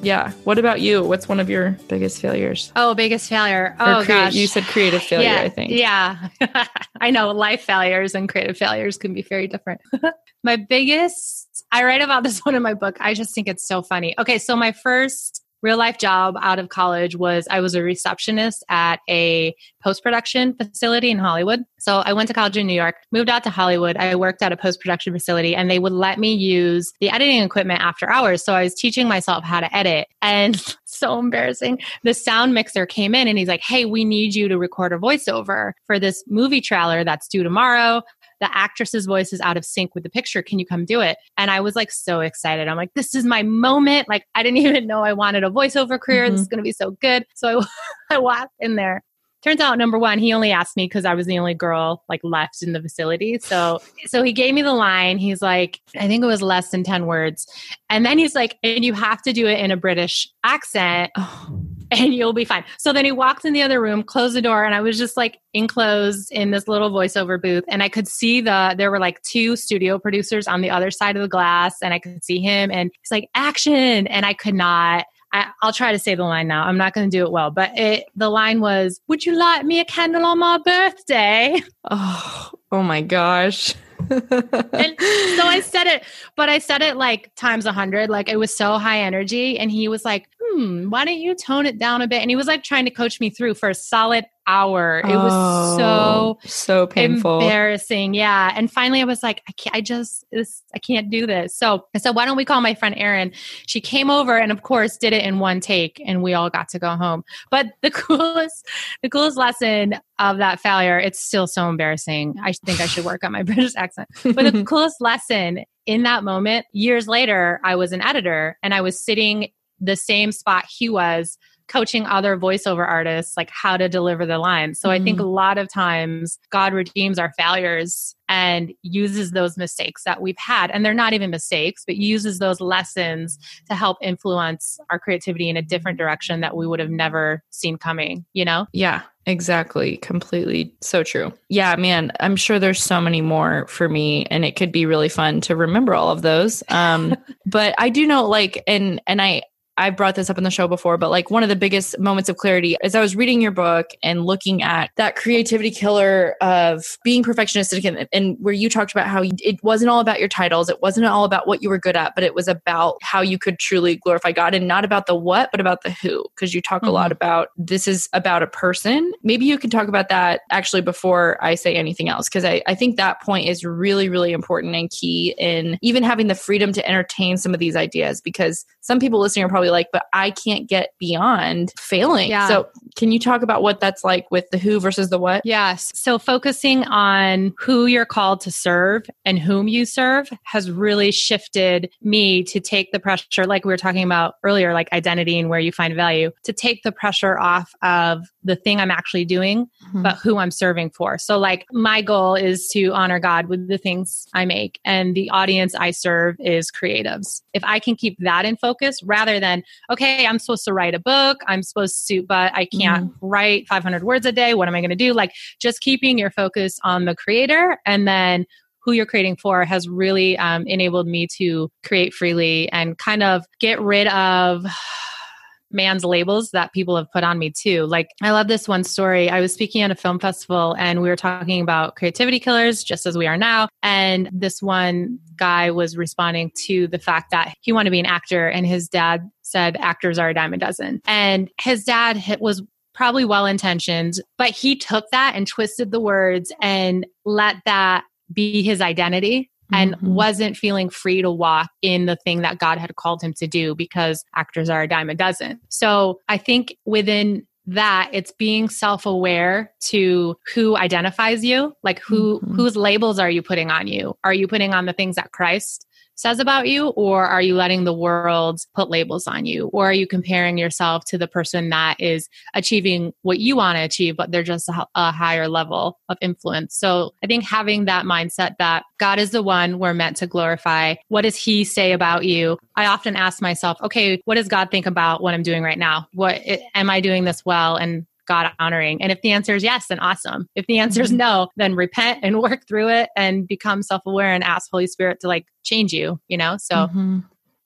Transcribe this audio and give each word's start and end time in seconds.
Yeah. 0.04 0.32
What 0.44 0.60
about 0.60 0.80
you? 0.82 1.04
What's 1.04 1.28
one 1.28 1.40
of 1.40 1.50
your 1.50 1.72
biggest 1.88 2.22
failures? 2.22 2.72
Oh, 2.76 2.94
biggest 2.94 3.30
failure. 3.30 3.76
Oh, 3.80 4.04
crea- 4.06 4.08
gosh. 4.08 4.36
You 4.36 4.46
said 4.46 4.66
creative 4.66 5.02
failure, 5.02 5.28
yeah, 5.28 5.42
I 5.42 5.50
think. 5.50 5.72
Yeah. 5.72 6.30
I 7.02 7.10
know 7.10 7.32
life 7.32 7.62
failures 7.62 8.14
and 8.14 8.30
creative 8.30 8.58
failures 8.58 8.98
can 8.98 9.16
be 9.16 9.24
very 9.24 9.48
different. 9.48 9.82
my 10.44 10.56
biggest, 10.56 11.41
I 11.72 11.84
write 11.84 12.02
about 12.02 12.24
this 12.24 12.40
one 12.40 12.56
in 12.56 12.62
my 12.62 12.74
book. 12.74 12.98
I 13.00 13.14
just 13.14 13.34
think 13.34 13.48
it's 13.48 13.68
so 13.68 13.82
funny. 13.82 14.16
Okay. 14.20 14.38
So 14.38 14.56
my 14.56 14.72
first 14.72 15.42
real 15.62 15.78
life 15.78 15.98
job 15.98 16.36
out 16.42 16.60
of 16.60 16.70
college 16.70 17.16
was 17.16 17.48
I 17.50 17.60
was 17.60 17.76
a 17.76 17.84
receptionist 17.84 18.64
at 18.70 19.00
a 19.10 19.56
post 19.84 20.04
production 20.04 20.56
facility 20.56 21.12
in 21.12 21.20
Hollywood. 21.20 21.62
So 21.80 22.00
I 22.00 22.14
went 22.14 22.28
to 22.28 22.34
college 22.34 22.58
in 22.58 22.68
New 22.68 22.74
York, 22.74 22.96
moved 23.12 23.30
out 23.30 23.44
to 23.44 23.50
Hollywood. 23.50 23.98
I 23.98 24.16
worked 24.16 24.42
at 24.42 24.52
a 24.52 24.58
post 24.58 24.80
production 24.80 25.14
facility 25.14 25.56
and 25.56 25.70
they 25.70 25.80
would 25.80 25.92
let 25.92 26.20
me 26.20 26.34
use 26.34 26.92
the 27.00 27.10
editing 27.10 27.44
equipment 27.44 27.82
after 27.82 28.10
hours. 28.10 28.44
So 28.44 28.54
I 28.54 28.64
was 28.64 28.74
teaching 28.74 29.08
myself 29.08 29.44
how 29.44 29.60
to 29.60 29.76
edit. 29.76 30.08
And 30.22 30.62
so 30.86 31.20
embarrassing. 31.20 31.80
The 32.04 32.14
sound 32.14 32.54
mixer 32.54 32.86
came 32.86 33.16
in 33.16 33.28
and 33.28 33.38
he's 33.38 33.48
like, 33.48 33.62
Hey, 33.62 33.86
we 33.86 34.04
need 34.04 34.36
you 34.36 34.48
to 34.48 34.58
record 34.58 34.94
a 34.94 34.98
voiceover 34.98 35.74
for 35.86 36.00
this 36.00 36.24
movie 36.28 36.62
trailer 36.62 37.04
that's 37.04 37.28
due 37.28 37.44
tomorrow 37.44 38.02
the 38.42 38.58
actress's 38.58 39.06
voice 39.06 39.32
is 39.32 39.40
out 39.40 39.56
of 39.56 39.64
sync 39.64 39.96
with 39.96 40.04
the 40.04 40.10
picture. 40.10 40.42
Can 40.42 40.60
you 40.60 40.66
come 40.66 40.84
do 40.84 41.00
it? 41.00 41.18
And 41.38 41.50
I 41.50 41.62
was 41.62 41.76
like 41.76 41.92
so 41.92 42.20
excited. 42.20 42.68
I'm 42.68 42.76
like, 42.76 42.94
this 42.96 43.16
is 43.16 43.24
my 43.24 43.44
moment. 43.44 44.10
Like, 44.10 44.26
I 44.36 44.44
didn't 44.44 44.58
even 44.66 44.88
know 44.88 45.04
I 45.04 45.14
wanted 45.14 45.46
a 45.46 45.50
voiceover 45.50 46.00
career. 46.00 46.26
Mm-hmm. 46.26 46.34
This 46.34 46.42
is 46.42 46.48
going 46.48 46.58
to 46.58 46.64
be 46.64 46.74
so 46.74 46.92
good. 46.92 47.26
So 47.36 47.62
I, 47.62 47.66
I 48.16 48.18
walked 48.18 48.56
in 48.60 48.76
there. 48.76 49.04
Turns 49.44 49.60
out, 49.60 49.80
number 49.80 49.98
one, 49.98 50.20
he 50.20 50.34
only 50.34 50.52
asked 50.52 50.78
me 50.78 50.86
because 50.86 51.04
I 51.04 51.16
was 51.16 51.26
the 51.26 51.40
only 51.40 51.56
girl 51.56 52.04
like 52.08 52.20
left 52.24 52.62
in 52.62 52.74
the 52.74 52.82
facility. 52.82 53.40
So, 53.40 53.82
so 54.06 54.22
he 54.22 54.34
gave 54.34 54.54
me 54.54 54.62
the 54.62 54.74
line. 54.74 55.18
He's 55.18 55.42
like, 55.42 55.80
I 55.98 56.08
think 56.08 56.24
it 56.24 56.28
was 56.28 56.44
less 56.44 56.70
than 56.70 56.84
10 56.84 57.08
words. 57.08 57.48
And 57.90 58.06
then 58.06 58.20
he's 58.20 58.36
like, 58.36 58.58
and 58.62 58.86
you 58.86 58.94
have 58.94 59.20
to 59.24 59.34
do 59.34 59.48
it 59.48 59.58
in 59.58 59.72
a 59.72 59.78
British 59.78 60.30
accent. 60.44 61.12
Oh 61.24 61.71
and 61.92 62.14
you'll 62.14 62.34
be 62.34 62.46
fine. 62.46 62.64
So 62.78 62.94
then 62.94 63.06
he 63.06 63.12
walked 63.12 63.46
in 63.46 63.54
the 63.54 63.62
other 63.62 63.82
room, 63.82 64.02
closed 64.02 64.36
the 64.36 64.42
door, 64.42 64.64
and 64.64 64.74
I 64.74 64.82
was 64.82 64.98
just 64.98 65.18
like 65.18 65.40
enclosed 65.54 66.32
in 66.32 66.52
this 66.52 66.68
little 66.68 66.90
voiceover 66.90 67.40
booth. 67.42 67.66
And 67.68 67.84
I 67.84 67.90
could 67.90 68.08
see 68.08 68.42
the, 68.42 68.74
there 68.78 68.90
were 68.90 69.00
like 69.00 69.22
two 69.24 69.56
studio 69.56 70.00
producers 70.00 70.48
on 70.48 70.62
the 70.62 70.70
other 70.70 70.90
side 70.90 71.16
of 71.16 71.22
the 71.22 71.28
glass, 71.28 71.76
and 71.82 71.94
I 71.94 72.00
could 72.00 72.24
see 72.24 72.40
him, 72.40 72.72
and 72.72 72.92
he's 73.02 73.12
like, 73.12 73.30
action. 73.36 74.08
And 74.08 74.26
I 74.26 74.34
could 74.34 74.56
not. 74.56 75.06
I, 75.34 75.48
will 75.64 75.72
try 75.72 75.94
to 75.94 76.00
say 76.00 76.14
the 76.16 76.24
line 76.24 76.48
now. 76.48 76.66
I'm 76.66 76.78
not 76.78 76.94
going 76.94 77.10
to 77.10 77.18
do 77.18 77.24
it 77.24 77.32
well, 77.32 77.52
but 77.52 77.72
it, 77.78 78.06
the 78.16 78.30
line 78.30 78.60
was, 78.60 79.00
"Would 79.08 79.26
you 79.26 79.38
light 79.38 79.66
me 79.66 79.80
a 79.80 79.86
candle 79.86 80.26
on 80.26 80.40
my 80.40 80.58
birthday?" 80.58 81.62
Oh, 81.90 82.52
oh 82.72 82.84
my 82.84 83.02
gosh! 83.02 83.74
And 84.10 84.96
so 85.00 85.46
I 85.46 85.62
said 85.64 85.88
it, 85.88 86.04
but 86.36 86.50
I 86.50 86.60
said 86.60 86.82
it 86.82 86.98
like 86.98 87.32
times 87.36 87.66
a 87.66 87.72
hundred. 87.72 88.10
Like 88.10 88.30
it 88.30 88.38
was 88.38 88.56
so 88.56 88.78
high 88.78 89.02
energy, 89.02 89.58
and 89.60 89.72
he 89.72 89.88
was 89.88 90.06
like, 90.06 90.30
"Hmm, 90.42 90.90
why 90.90 91.06
don't 91.06 91.20
you 91.20 91.36
tone 91.36 91.66
it 91.66 91.78
down 91.78 92.02
a 92.02 92.08
bit?" 92.08 92.22
And 92.22 92.30
he 92.30 92.36
was 92.36 92.48
like 92.48 92.64
trying 92.64 92.86
to 92.86 92.92
coach 92.92 93.20
me 93.20 93.30
through 93.30 93.56
for 93.56 93.70
a 93.70 93.76
solid 93.76 94.26
hour. 94.48 95.02
It 95.04 95.16
was 95.16 95.32
oh, 95.34 95.78
so 95.78 96.50
so 96.50 96.88
painful, 96.88 97.40
embarrassing. 97.40 98.14
Yeah. 98.14 98.52
And 98.56 98.72
finally, 98.72 99.02
I 99.02 99.06
was 99.06 99.24
like, 99.24 99.42
I 99.48 99.52
can't. 99.54 99.76
I 99.76 99.82
just 99.82 100.26
this. 100.32 100.64
I 100.74 100.80
can't 100.80 101.10
do 101.10 101.26
this. 101.26 101.56
So 101.56 101.86
I 101.96 101.98
said, 101.98 102.12
why 102.12 102.26
don't 102.26 102.38
we 102.38 102.46
call 102.46 102.62
my 102.62 102.74
friend 102.74 102.96
Erin? 102.98 103.32
She 103.68 103.82
came 103.82 104.10
over 104.10 104.38
and 104.38 104.52
of 104.52 104.64
course 104.64 104.98
did 104.98 105.14
it 105.14 105.24
in 105.24 105.40
one 105.40 105.60
take, 105.60 106.02
and 106.06 106.24
we 106.24 106.34
all 106.34 106.50
got 106.50 106.70
to 106.70 106.80
go 106.80 106.96
home. 106.96 107.24
But 107.50 107.68
the 107.82 107.92
coolest, 107.92 108.68
the 109.02 109.10
coolest 109.10 109.38
lesson 109.38 109.96
of 110.22 110.38
that 110.38 110.60
failure. 110.60 111.00
It's 111.00 111.20
still 111.20 111.48
so 111.48 111.68
embarrassing. 111.68 112.36
I 112.42 112.54
think 112.54 112.80
I 112.80 112.86
should 112.86 113.06
work 113.06 113.24
on 113.24 113.32
my 113.32 113.44
British 113.52 113.76
accent. 113.76 114.08
But 114.24 114.54
the 114.54 114.64
coolest 114.68 115.02
lesson 115.02 115.66
in 115.86 116.04
that 116.04 116.24
moment, 116.24 116.68
years 116.72 117.08
later, 117.08 117.60
I 117.64 117.76
was 117.76 117.92
an 117.92 118.02
editor 118.02 118.58
and 118.62 118.74
I 118.74 118.82
was 118.82 119.04
sitting 119.04 119.50
the 119.80 119.96
same 119.96 120.32
spot 120.32 120.66
he 120.70 120.90
was 120.90 121.40
coaching 121.72 122.06
other 122.06 122.38
voiceover 122.38 122.86
artists 122.86 123.38
like 123.38 123.50
how 123.50 123.78
to 123.78 123.88
deliver 123.88 124.26
the 124.26 124.38
lines. 124.38 124.80
So 124.80 124.90
mm-hmm. 124.90 125.02
I 125.02 125.04
think 125.04 125.18
mm-hmm. 125.18 125.28
a 125.28 125.32
lot 125.32 125.58
of 125.58 125.72
times 125.72 126.38
God 126.50 126.74
redeems 126.74 127.18
our 127.18 127.32
failures 127.38 128.16
and 128.28 128.74
uses 128.82 129.32
those 129.32 129.58
mistakes 129.58 130.04
that 130.04 130.22
we've 130.22 130.38
had 130.38 130.72
and 130.72 130.86
they're 130.86 130.94
not 130.94 131.12
even 131.12 131.30
mistakes 131.30 131.84
but 131.86 131.98
uses 131.98 132.40
those 132.40 132.62
lessons 132.62 133.38
to 133.70 133.76
help 133.76 133.98
influence 134.02 134.80
our 134.90 134.98
creativity 134.98 135.50
in 135.50 135.58
a 135.58 135.62
different 135.62 135.98
direction 135.98 136.40
that 136.40 136.56
we 136.56 136.66
would 136.66 136.80
have 136.80 136.90
never 136.90 137.44
seen 137.50 137.78
coming, 137.78 138.26
you 138.34 138.46
know? 138.46 138.68
Yeah. 138.72 139.02
Exactly. 139.28 139.98
Completely. 139.98 140.74
So 140.82 141.04
true. 141.04 141.32
Yeah, 141.48 141.76
man, 141.76 142.12
I'm 142.20 142.36
sure 142.36 142.58
there's 142.58 142.82
so 142.82 143.00
many 143.00 143.22
more 143.22 143.68
for 143.68 143.88
me 143.88 144.26
and 144.32 144.44
it 144.44 144.56
could 144.56 144.72
be 144.72 144.86
really 144.86 145.10
fun 145.10 145.42
to 145.42 145.56
remember 145.56 145.94
all 145.94 146.10
of 146.10 146.22
those. 146.22 146.64
Um 146.70 147.16
but 147.46 147.76
I 147.78 147.90
do 147.90 148.08
know 148.08 148.28
like 148.28 148.64
and 148.66 149.02
and 149.08 149.22
I 149.22 149.44
I've 149.78 149.96
brought 149.96 150.16
this 150.16 150.30
up 150.30 150.38
in 150.38 150.44
the 150.44 150.52
show 150.52 150.68
before, 150.68 150.98
but 150.98 151.10
like 151.10 151.32
one 151.32 151.44
of 151.44 151.50
the 151.50 151.56
biggest 151.56 151.98
moments 151.98 152.30
of 152.30 152.38
clarity 152.38 152.76
is 152.84 152.94
I 152.94 153.02
was 153.02 153.16
reading 153.16 153.42
your 153.42 153.52
book 153.52 153.88
and 154.04 154.26
looking 154.26 154.62
at 154.62 154.92
that 154.98 155.16
creativity 155.16 155.72
killer 155.72 156.36
of 156.42 156.98
being 157.04 157.24
perfectionistic 157.24 157.86
and, 157.86 158.08
and, 158.12 158.38
where 158.40 158.54
you 158.54 158.70
talked 158.70 158.92
about 158.92 159.08
how 159.08 159.24
it 159.24 159.64
wasn't 159.64 159.90
all 159.90 160.00
about 160.00 160.20
your 160.20 160.28
titles. 160.28 160.70
It 160.70 160.82
wasn't 160.82 161.06
all 161.06 161.26
about 161.26 161.48
what 161.48 161.62
you 161.62 161.70
were 161.70 161.78
good 161.78 161.96
at, 161.96 162.16
but 162.16 162.24
it 162.24 162.34
was 162.34 162.48
about 162.48 162.98
how 163.02 163.22
you 163.22 163.38
could 163.38 163.60
truly 163.60 163.98
glorify 163.98 164.32
God 164.32 164.54
and 164.54 164.68
not 164.68 164.86
about 164.86 165.06
the 165.06 165.16
what, 165.16 165.50
but 165.52 165.60
about 165.60 165.84
the 165.84 165.92
who. 165.92 166.26
Because 166.36 166.54
you 166.54 166.62
talk 166.62 166.82
mm-hmm. 166.82 166.90
a 166.90 166.94
lot 166.94 167.12
about 167.12 167.50
this 167.58 167.88
is 167.88 168.10
about 168.14 168.44
a 168.44 168.48
person. 168.48 169.12
Maybe 169.24 169.46
you 169.46 169.58
can 169.58 169.70
talk 169.70 169.88
about 169.88 170.10
that 170.10 170.42
actually 170.50 170.82
before 170.82 171.38
I 171.44 171.56
say 171.56 171.76
anything 171.76 172.10
else. 172.10 172.30
Because 172.30 172.46
I, 172.46 172.62
I 172.68 172.76
think 172.76 172.98
that 172.98 173.22
point 173.22 173.48
is 173.48 173.64
really, 173.64 174.10
really 174.10 174.32
important 174.32 174.76
and 174.76 174.90
key 174.90 175.36
in 175.38 175.78
even 175.82 176.04
having 176.04 176.28
the 176.28 176.36
freedom 176.36 176.72
to 176.74 176.88
entertain 176.88 177.38
some 177.38 177.54
of 177.54 177.60
these 177.60 177.76
ideas. 177.76 178.22
Because 178.22 178.66
some 178.82 179.00
people 179.00 179.20
listening 179.20 179.46
are 179.46 179.50
probably 179.50 179.61
like, 179.70 179.88
but 179.94 180.06
I 180.14 180.32
can't 180.32 180.68
get 180.68 180.94
beyond 181.00 181.74
failing. 181.78 182.30
Yeah. 182.30 182.48
So, 182.48 182.70
can 182.96 183.12
you 183.12 183.20
talk 183.20 183.42
about 183.42 183.62
what 183.62 183.80
that's 183.80 184.04
like 184.04 184.30
with 184.32 184.50
the 184.50 184.58
who 184.58 184.80
versus 184.80 185.10
the 185.10 185.20
what? 185.20 185.42
Yes. 185.46 185.92
So, 185.96 186.18
focusing 186.20 186.84
on 186.86 187.54
who 187.58 187.86
you're 187.86 188.06
called 188.06 188.42
to 188.42 188.52
serve 188.52 189.04
and 189.26 189.40
whom 189.40 189.68
you 189.68 189.86
serve 189.86 190.30
has 190.44 190.72
really 190.72 191.12
shifted 191.12 191.92
me 192.02 192.44
to 192.44 192.60
take 192.60 192.92
the 192.92 193.00
pressure, 193.00 193.46
like 193.46 193.66
we 193.66 193.72
were 193.72 193.78
talking 193.78 194.04
about 194.04 194.36
earlier, 194.44 194.74
like 194.74 194.92
identity 194.94 195.40
and 195.40 195.50
where 195.50 195.60
you 195.60 195.72
find 195.72 195.96
value, 195.96 196.32
to 196.44 196.54
take 196.54 196.84
the 196.84 196.92
pressure 196.92 197.40
off 197.40 197.74
of 197.82 198.26
the 198.44 198.56
thing 198.56 198.80
I'm 198.80 198.92
actually 198.92 199.26
doing, 199.26 199.66
mm-hmm. 199.66 200.02
but 200.02 200.18
who 200.18 200.38
I'm 200.38 200.52
serving 200.52 200.92
for. 200.92 201.18
So, 201.18 201.38
like, 201.38 201.66
my 201.72 202.02
goal 202.02 202.36
is 202.36 202.68
to 202.70 202.92
honor 202.92 203.20
God 203.20 203.48
with 203.48 203.68
the 203.68 203.78
things 203.78 204.28
I 204.34 204.46
make, 204.46 204.80
and 204.86 205.16
the 205.16 205.30
audience 205.30 205.76
I 205.76 205.92
serve 205.92 206.36
is 206.40 206.72
creatives. 206.72 207.42
If 207.54 207.64
I 207.64 207.80
can 207.80 207.96
keep 207.96 208.18
that 208.20 208.46
in 208.46 208.58
focus 208.58 209.02
rather 209.04 209.40
than, 209.52 209.64
okay, 209.90 210.26
I'm 210.26 210.40
supposed 210.40 210.66
to 210.66 210.74
write 210.74 210.96
a 210.96 211.00
book, 211.00 211.40
I'm 211.48 211.64
supposed 211.64 212.08
to, 212.08 212.24
but 212.24 212.52
I 212.56 212.66
can't 212.66 213.12
mm-hmm. 213.12 213.26
write 213.26 213.68
500 213.68 214.04
words 214.04 214.26
a 214.26 214.32
day. 214.32 214.54
What 214.54 214.68
am 214.68 214.76
I 214.76 214.82
going 214.82 214.90
to 214.90 214.96
do? 214.96 215.14
Like, 215.14 215.34
just 215.60 215.82
keeping 215.82 216.18
your 216.18 216.32
focus 216.32 216.80
on 216.84 217.06
the 217.06 217.16
creator 217.16 217.78
and 217.86 218.08
then 218.08 218.46
who 218.84 218.94
you're 218.94 219.06
creating 219.06 219.36
for 219.36 219.64
has 219.64 219.88
really 219.88 220.38
um, 220.38 220.66
enabled 220.66 221.08
me 221.08 221.28
to 221.38 221.70
create 221.86 222.14
freely 222.14 222.72
and 222.72 222.98
kind 222.98 223.22
of 223.22 223.46
get 223.60 223.80
rid 223.80 224.08
of 224.08 224.66
man's 225.72 226.04
labels 226.04 226.52
that 226.52 226.74
people 226.74 226.96
have 226.96 227.12
put 227.12 227.24
on 227.24 227.40
me 227.40 227.52
too. 227.52 227.86
Like, 227.86 228.10
I 228.22 228.32
love 228.32 228.48
this 228.48 228.68
one 228.68 228.84
story. 228.84 229.30
I 229.30 229.40
was 229.40 229.54
speaking 229.54 229.82
at 229.82 229.92
a 229.92 229.96
film 229.96 230.20
festival 230.20 230.76
and 230.78 231.02
we 231.02 231.10
were 231.10 231.16
talking 231.16 231.62
about 231.62 231.96
creativity 231.96 232.40
killers, 232.40 232.84
just 232.84 233.06
as 233.06 233.18
we 233.18 233.28
are 233.28 233.38
now. 233.38 233.68
And 233.84 234.30
this 234.32 234.62
one 234.62 235.20
guy 235.36 235.72
was 235.72 235.98
responding 235.98 236.52
to 236.66 236.88
the 236.88 237.00
fact 237.00 237.32
that 237.32 237.56
he 237.62 237.72
wanted 237.72 237.86
to 237.86 237.92
be 237.92 238.00
an 238.00 238.06
actor 238.06 238.48
and 238.48 238.66
his 238.66 238.88
dad 238.88 239.30
said 239.42 239.78
actors 239.78 240.18
are 240.18 240.30
a 240.30 240.34
dime 240.34 240.54
a 240.54 240.58
dozen. 240.58 241.02
And 241.06 241.50
his 241.60 241.84
dad 241.84 242.24
was 242.40 242.62
probably 242.94 243.26
well 243.26 243.46
intentioned, 243.46 244.16
but 244.38 244.50
he 244.50 244.76
took 244.76 245.06
that 245.12 245.36
and 245.36 245.48
twisted 245.48 245.92
the 245.92 246.00
words 246.00 246.52
and 246.62 247.06
let 247.26 247.58
that 247.66 248.04
be 248.34 248.62
his 248.64 248.82
identity 248.82 249.51
and 249.72 249.96
mm-hmm. 249.96 250.14
wasn't 250.14 250.58
feeling 250.58 250.90
free 250.90 251.22
to 251.22 251.32
walk 251.32 251.70
in 251.82 252.06
the 252.06 252.16
thing 252.16 252.42
that 252.42 252.60
God 252.60 252.78
had 252.78 252.96
called 252.96 253.22
him 253.22 253.34
to 253.34 253.48
do 253.48 253.76
because 253.76 254.24
actors 254.36 254.70
are 254.70 254.84
a 254.84 254.88
dime 254.88 255.10
a 255.10 255.16
dozen. 255.16 255.60
So 255.70 256.20
I 256.28 256.38
think 256.38 256.78
within 256.86 257.46
that 257.68 258.10
it's 258.12 258.32
being 258.32 258.68
self-aware 258.68 259.72
to 259.80 260.36
who 260.54 260.76
identifies 260.76 261.46
you 261.46 261.74
like 261.84 262.00
who 262.00 262.40
mm-hmm. 262.40 262.56
whose 262.56 262.76
labels 262.76 263.20
are 263.20 263.30
you 263.30 263.44
putting 263.44 263.70
on 263.70 263.88
you 263.88 264.16
are 264.24 264.34
you 264.34 264.48
putting 264.48 264.74
on 264.74 264.88
the 264.88 264.94
things 264.94 265.16
that 265.16 265.32
christ 265.32 265.86
says 266.16 266.40
about 266.40 266.68
you 266.68 266.90
or 266.90 267.26
are 267.26 267.42
you 267.42 267.56
letting 267.56 267.84
the 267.84 267.94
world 267.94 268.60
put 268.76 268.90
labels 268.90 269.28
on 269.28 269.46
you? 269.46 269.68
Or 269.68 269.90
are 269.90 269.94
you 269.94 270.08
comparing 270.08 270.58
yourself 270.58 271.06
to 271.06 271.18
the 271.18 271.28
person 271.28 271.70
that 271.70 272.00
is 272.00 272.30
achieving 272.54 273.14
what 273.22 273.40
you 273.40 273.56
want 273.56 273.78
to 273.78 273.82
achieve 273.84 274.18
but 274.18 274.32
they're 274.32 274.44
just 274.44 274.70
a, 274.70 274.86
a 274.96 275.12
higher 275.12 275.48
level 275.48 276.00
of 276.10 276.18
influence? 276.22 276.76
So 276.76 277.14
i 277.24 277.28
think 277.28 277.44
having 277.44 277.86
that 277.86 278.06
mindset 278.06 278.58
that 278.60 278.84
god 279.00 279.20
is 279.20 279.32
the 279.32 279.44
one 279.44 279.80
we're 279.80 279.94
meant 279.94 280.18
to 280.18 280.28
glorify 280.28 280.96
what 281.08 281.22
does 281.22 281.36
he 281.36 281.64
say 281.64 281.92
about 281.92 282.26
you? 282.26 282.58
I 282.76 282.86
often 282.86 283.16
ask 283.16 283.42
myself 283.42 283.78
okay 283.82 284.22
what 284.26 284.36
does 284.36 284.48
god 284.48 284.72
think 284.72 284.86
about 284.86 285.22
what 285.22 285.34
i'm 285.34 285.44
doing 285.44 285.64
right 285.64 285.80
now? 285.80 286.08
What 286.14 286.42
am 286.76 286.90
i 286.90 287.02
doing 287.02 287.24
this 287.24 287.46
well? 287.46 287.76
And 287.76 288.06
God 288.32 288.54
honoring? 288.60 289.02
And 289.02 289.12
if 289.12 289.22
the 289.22 289.32
answer 289.34 289.56
is 289.56 289.62
yes, 289.62 289.88
then 289.88 290.00
awesome. 290.00 290.48
If 290.56 290.66
the 290.68 290.80
answer 290.80 291.02
is 291.02 291.10
mm-hmm. 291.10 291.18
no, 291.18 291.50
then 291.58 291.76
repent 291.76 292.20
and 292.24 292.42
work 292.42 292.66
through 292.66 292.88
it 292.88 293.10
and 293.18 293.46
become 293.46 293.84
self 293.84 294.04
aware 294.06 294.34
and 294.34 294.42
ask 294.42 294.70
Holy 294.72 294.88
Spirit 294.88 295.20
to 295.20 295.28
like 295.28 295.48
change 295.64 295.92
you, 295.92 296.18
you 296.30 296.38
know? 296.38 296.56
So, 296.58 296.76
mm-hmm. 296.76 297.20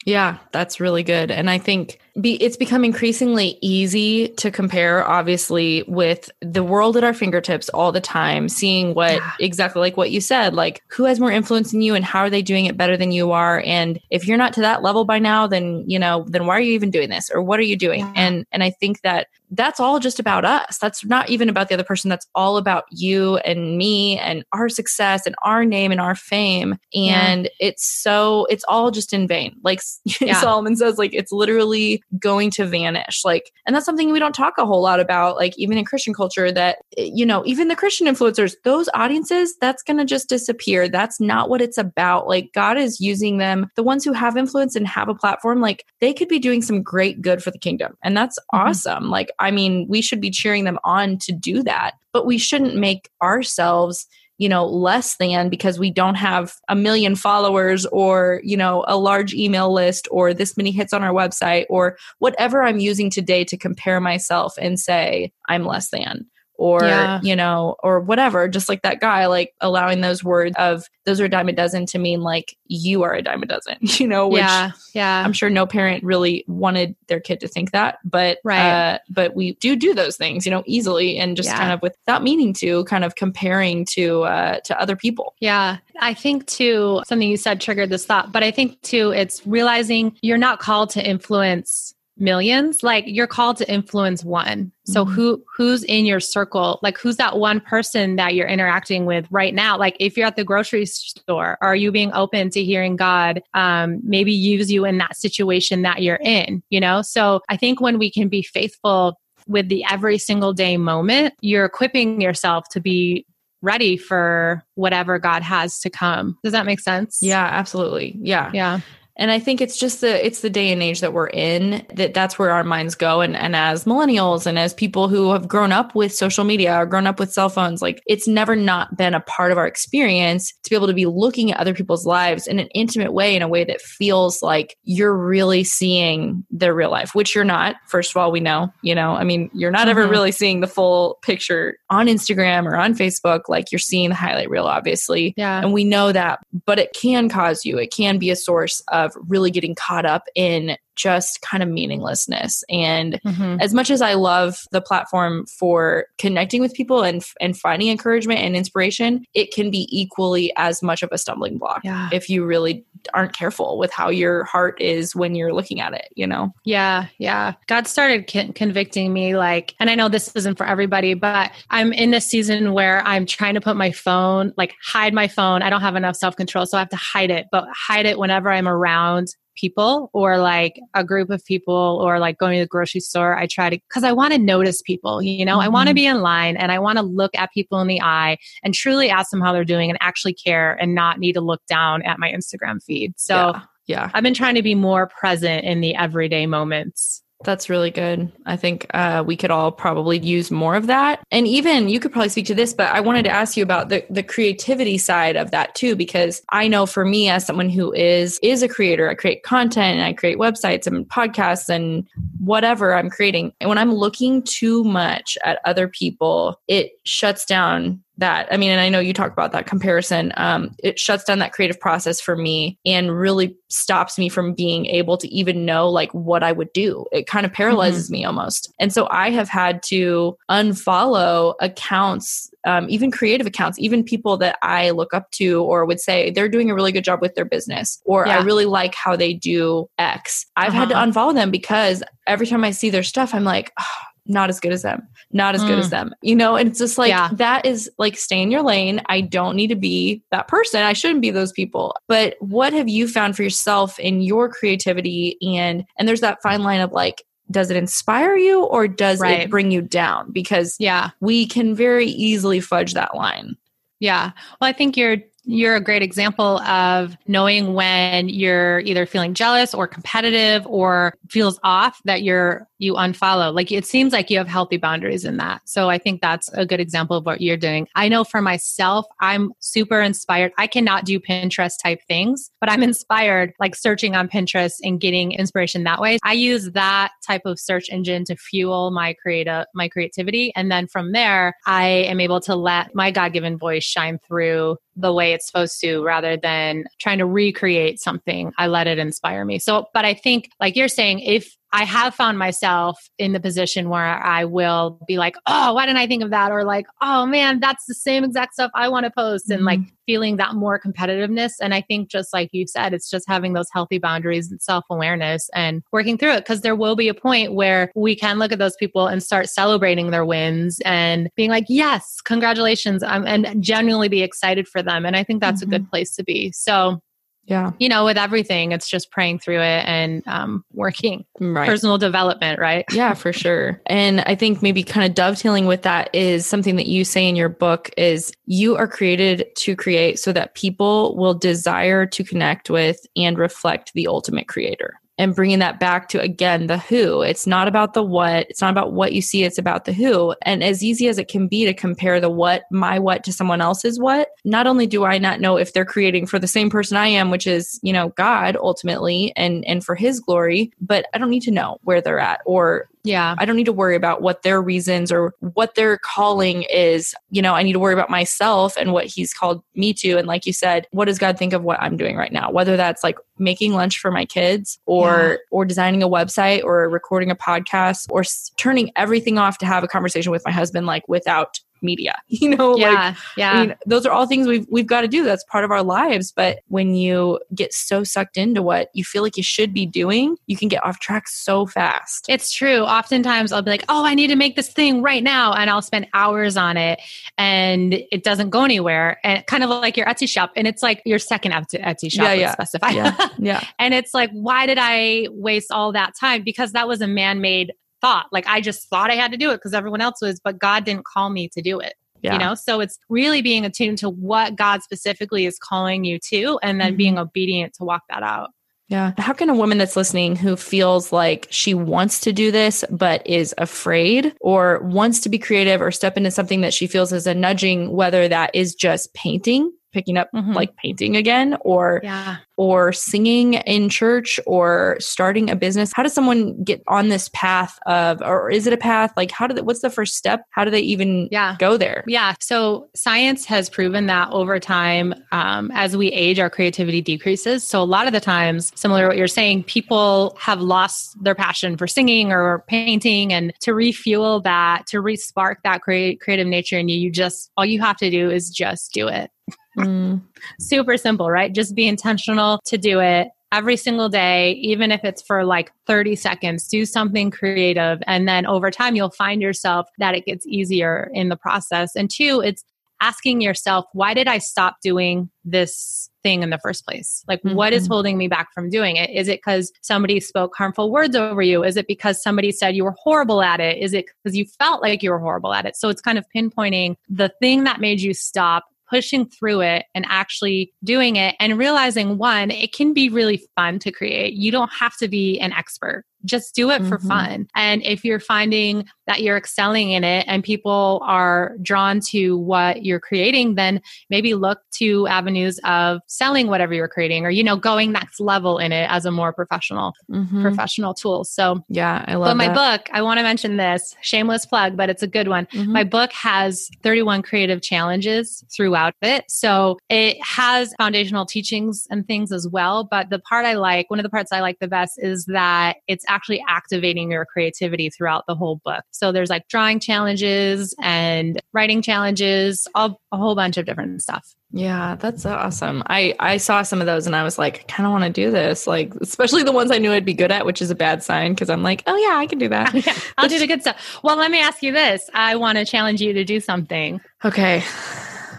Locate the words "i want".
184.04-184.34, 185.62-185.88, 186.72-186.98, 308.74-309.04, 512.92-513.20, 545.14-545.58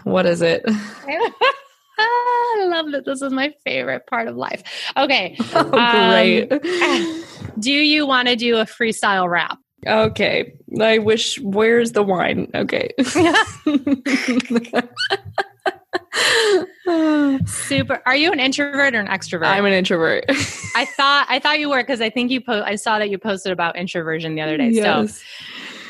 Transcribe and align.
what 0.05 0.25
is 0.25 0.41
it? 0.41 0.65
I 1.99 2.67
love 2.69 2.91
that. 2.91 3.05
This 3.05 3.21
is 3.21 3.31
my 3.31 3.53
favorite 3.63 4.05
part 4.07 4.27
of 4.27 4.35
life. 4.35 4.63
Okay. 4.95 5.35
Oh, 5.53 5.63
great. 5.69 6.51
Um, 6.51 7.23
do 7.59 7.71
you 7.71 8.05
want 8.07 8.27
to 8.27 8.35
do 8.35 8.57
a 8.57 8.65
freestyle 8.65 9.29
rap? 9.29 9.57
Okay. 9.85 10.53
I 10.81 10.97
wish, 10.97 11.39
where's 11.39 11.91
the 11.91 12.03
wine? 12.03 12.49
Okay. 12.55 12.91
Super. 17.45 18.01
Are 18.05 18.15
you 18.15 18.31
an 18.31 18.39
introvert 18.39 18.95
or 18.95 18.99
an 18.99 19.07
extrovert? 19.07 19.47
I'm 19.47 19.65
an 19.65 19.73
introvert. 19.73 20.25
I 20.75 20.85
thought 20.85 21.27
I 21.29 21.39
thought 21.39 21.59
you 21.59 21.69
were 21.69 21.81
because 21.81 22.01
I 22.01 22.09
think 22.09 22.31
you 22.31 22.41
po- 22.41 22.63
I 22.63 22.75
saw 22.75 22.97
that 22.99 23.09
you 23.09 23.17
posted 23.17 23.51
about 23.51 23.75
introversion 23.75 24.35
the 24.35 24.41
other 24.41 24.57
day. 24.57 24.69
Yes. 24.69 25.17
So 25.17 25.23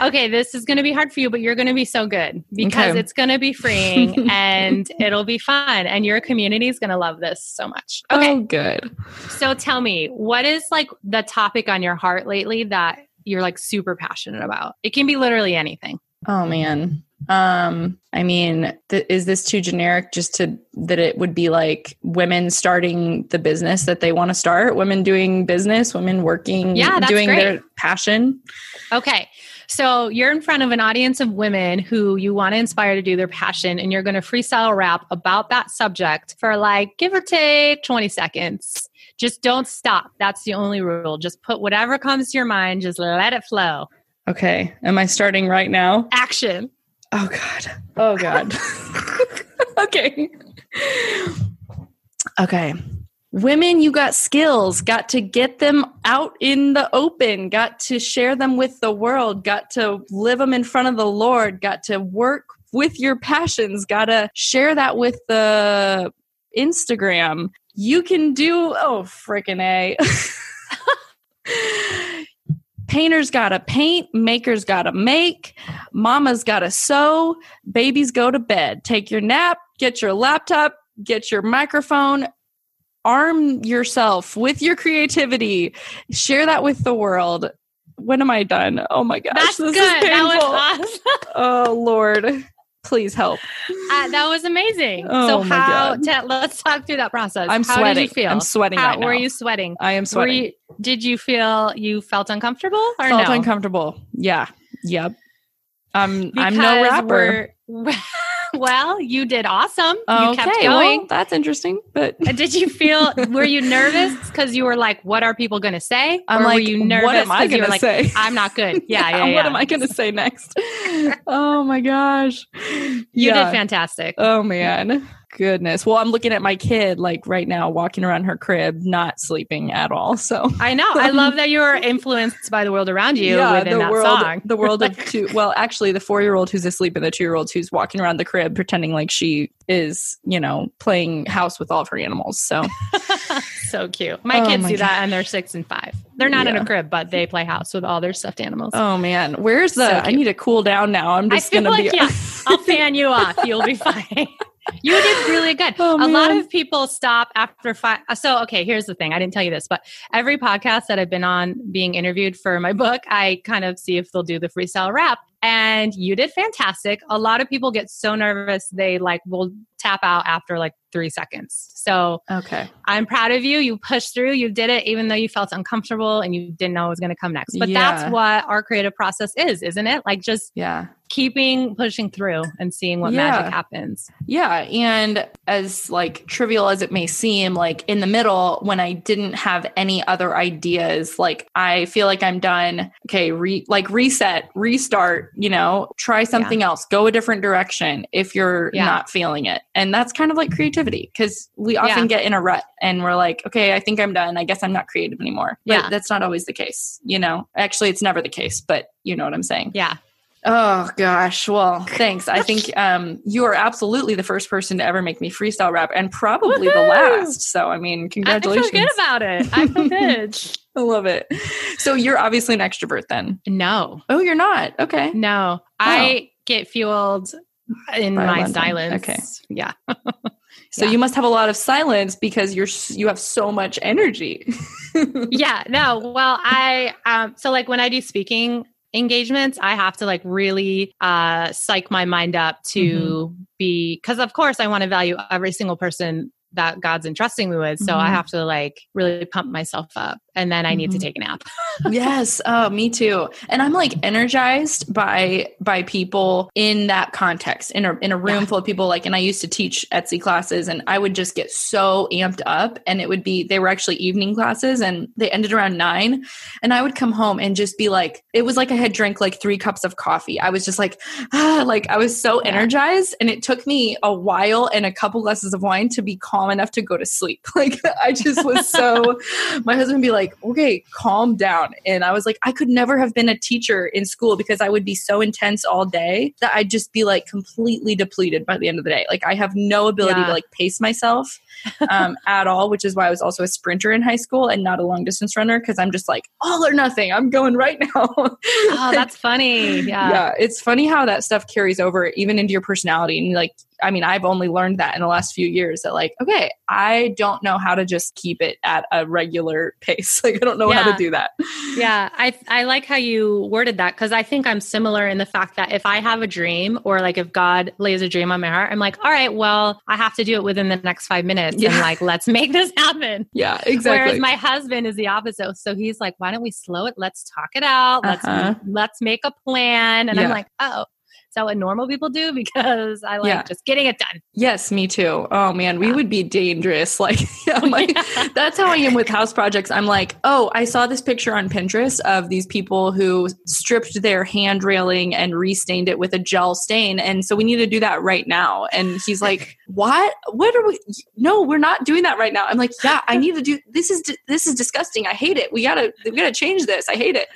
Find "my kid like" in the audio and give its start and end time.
126.42-127.26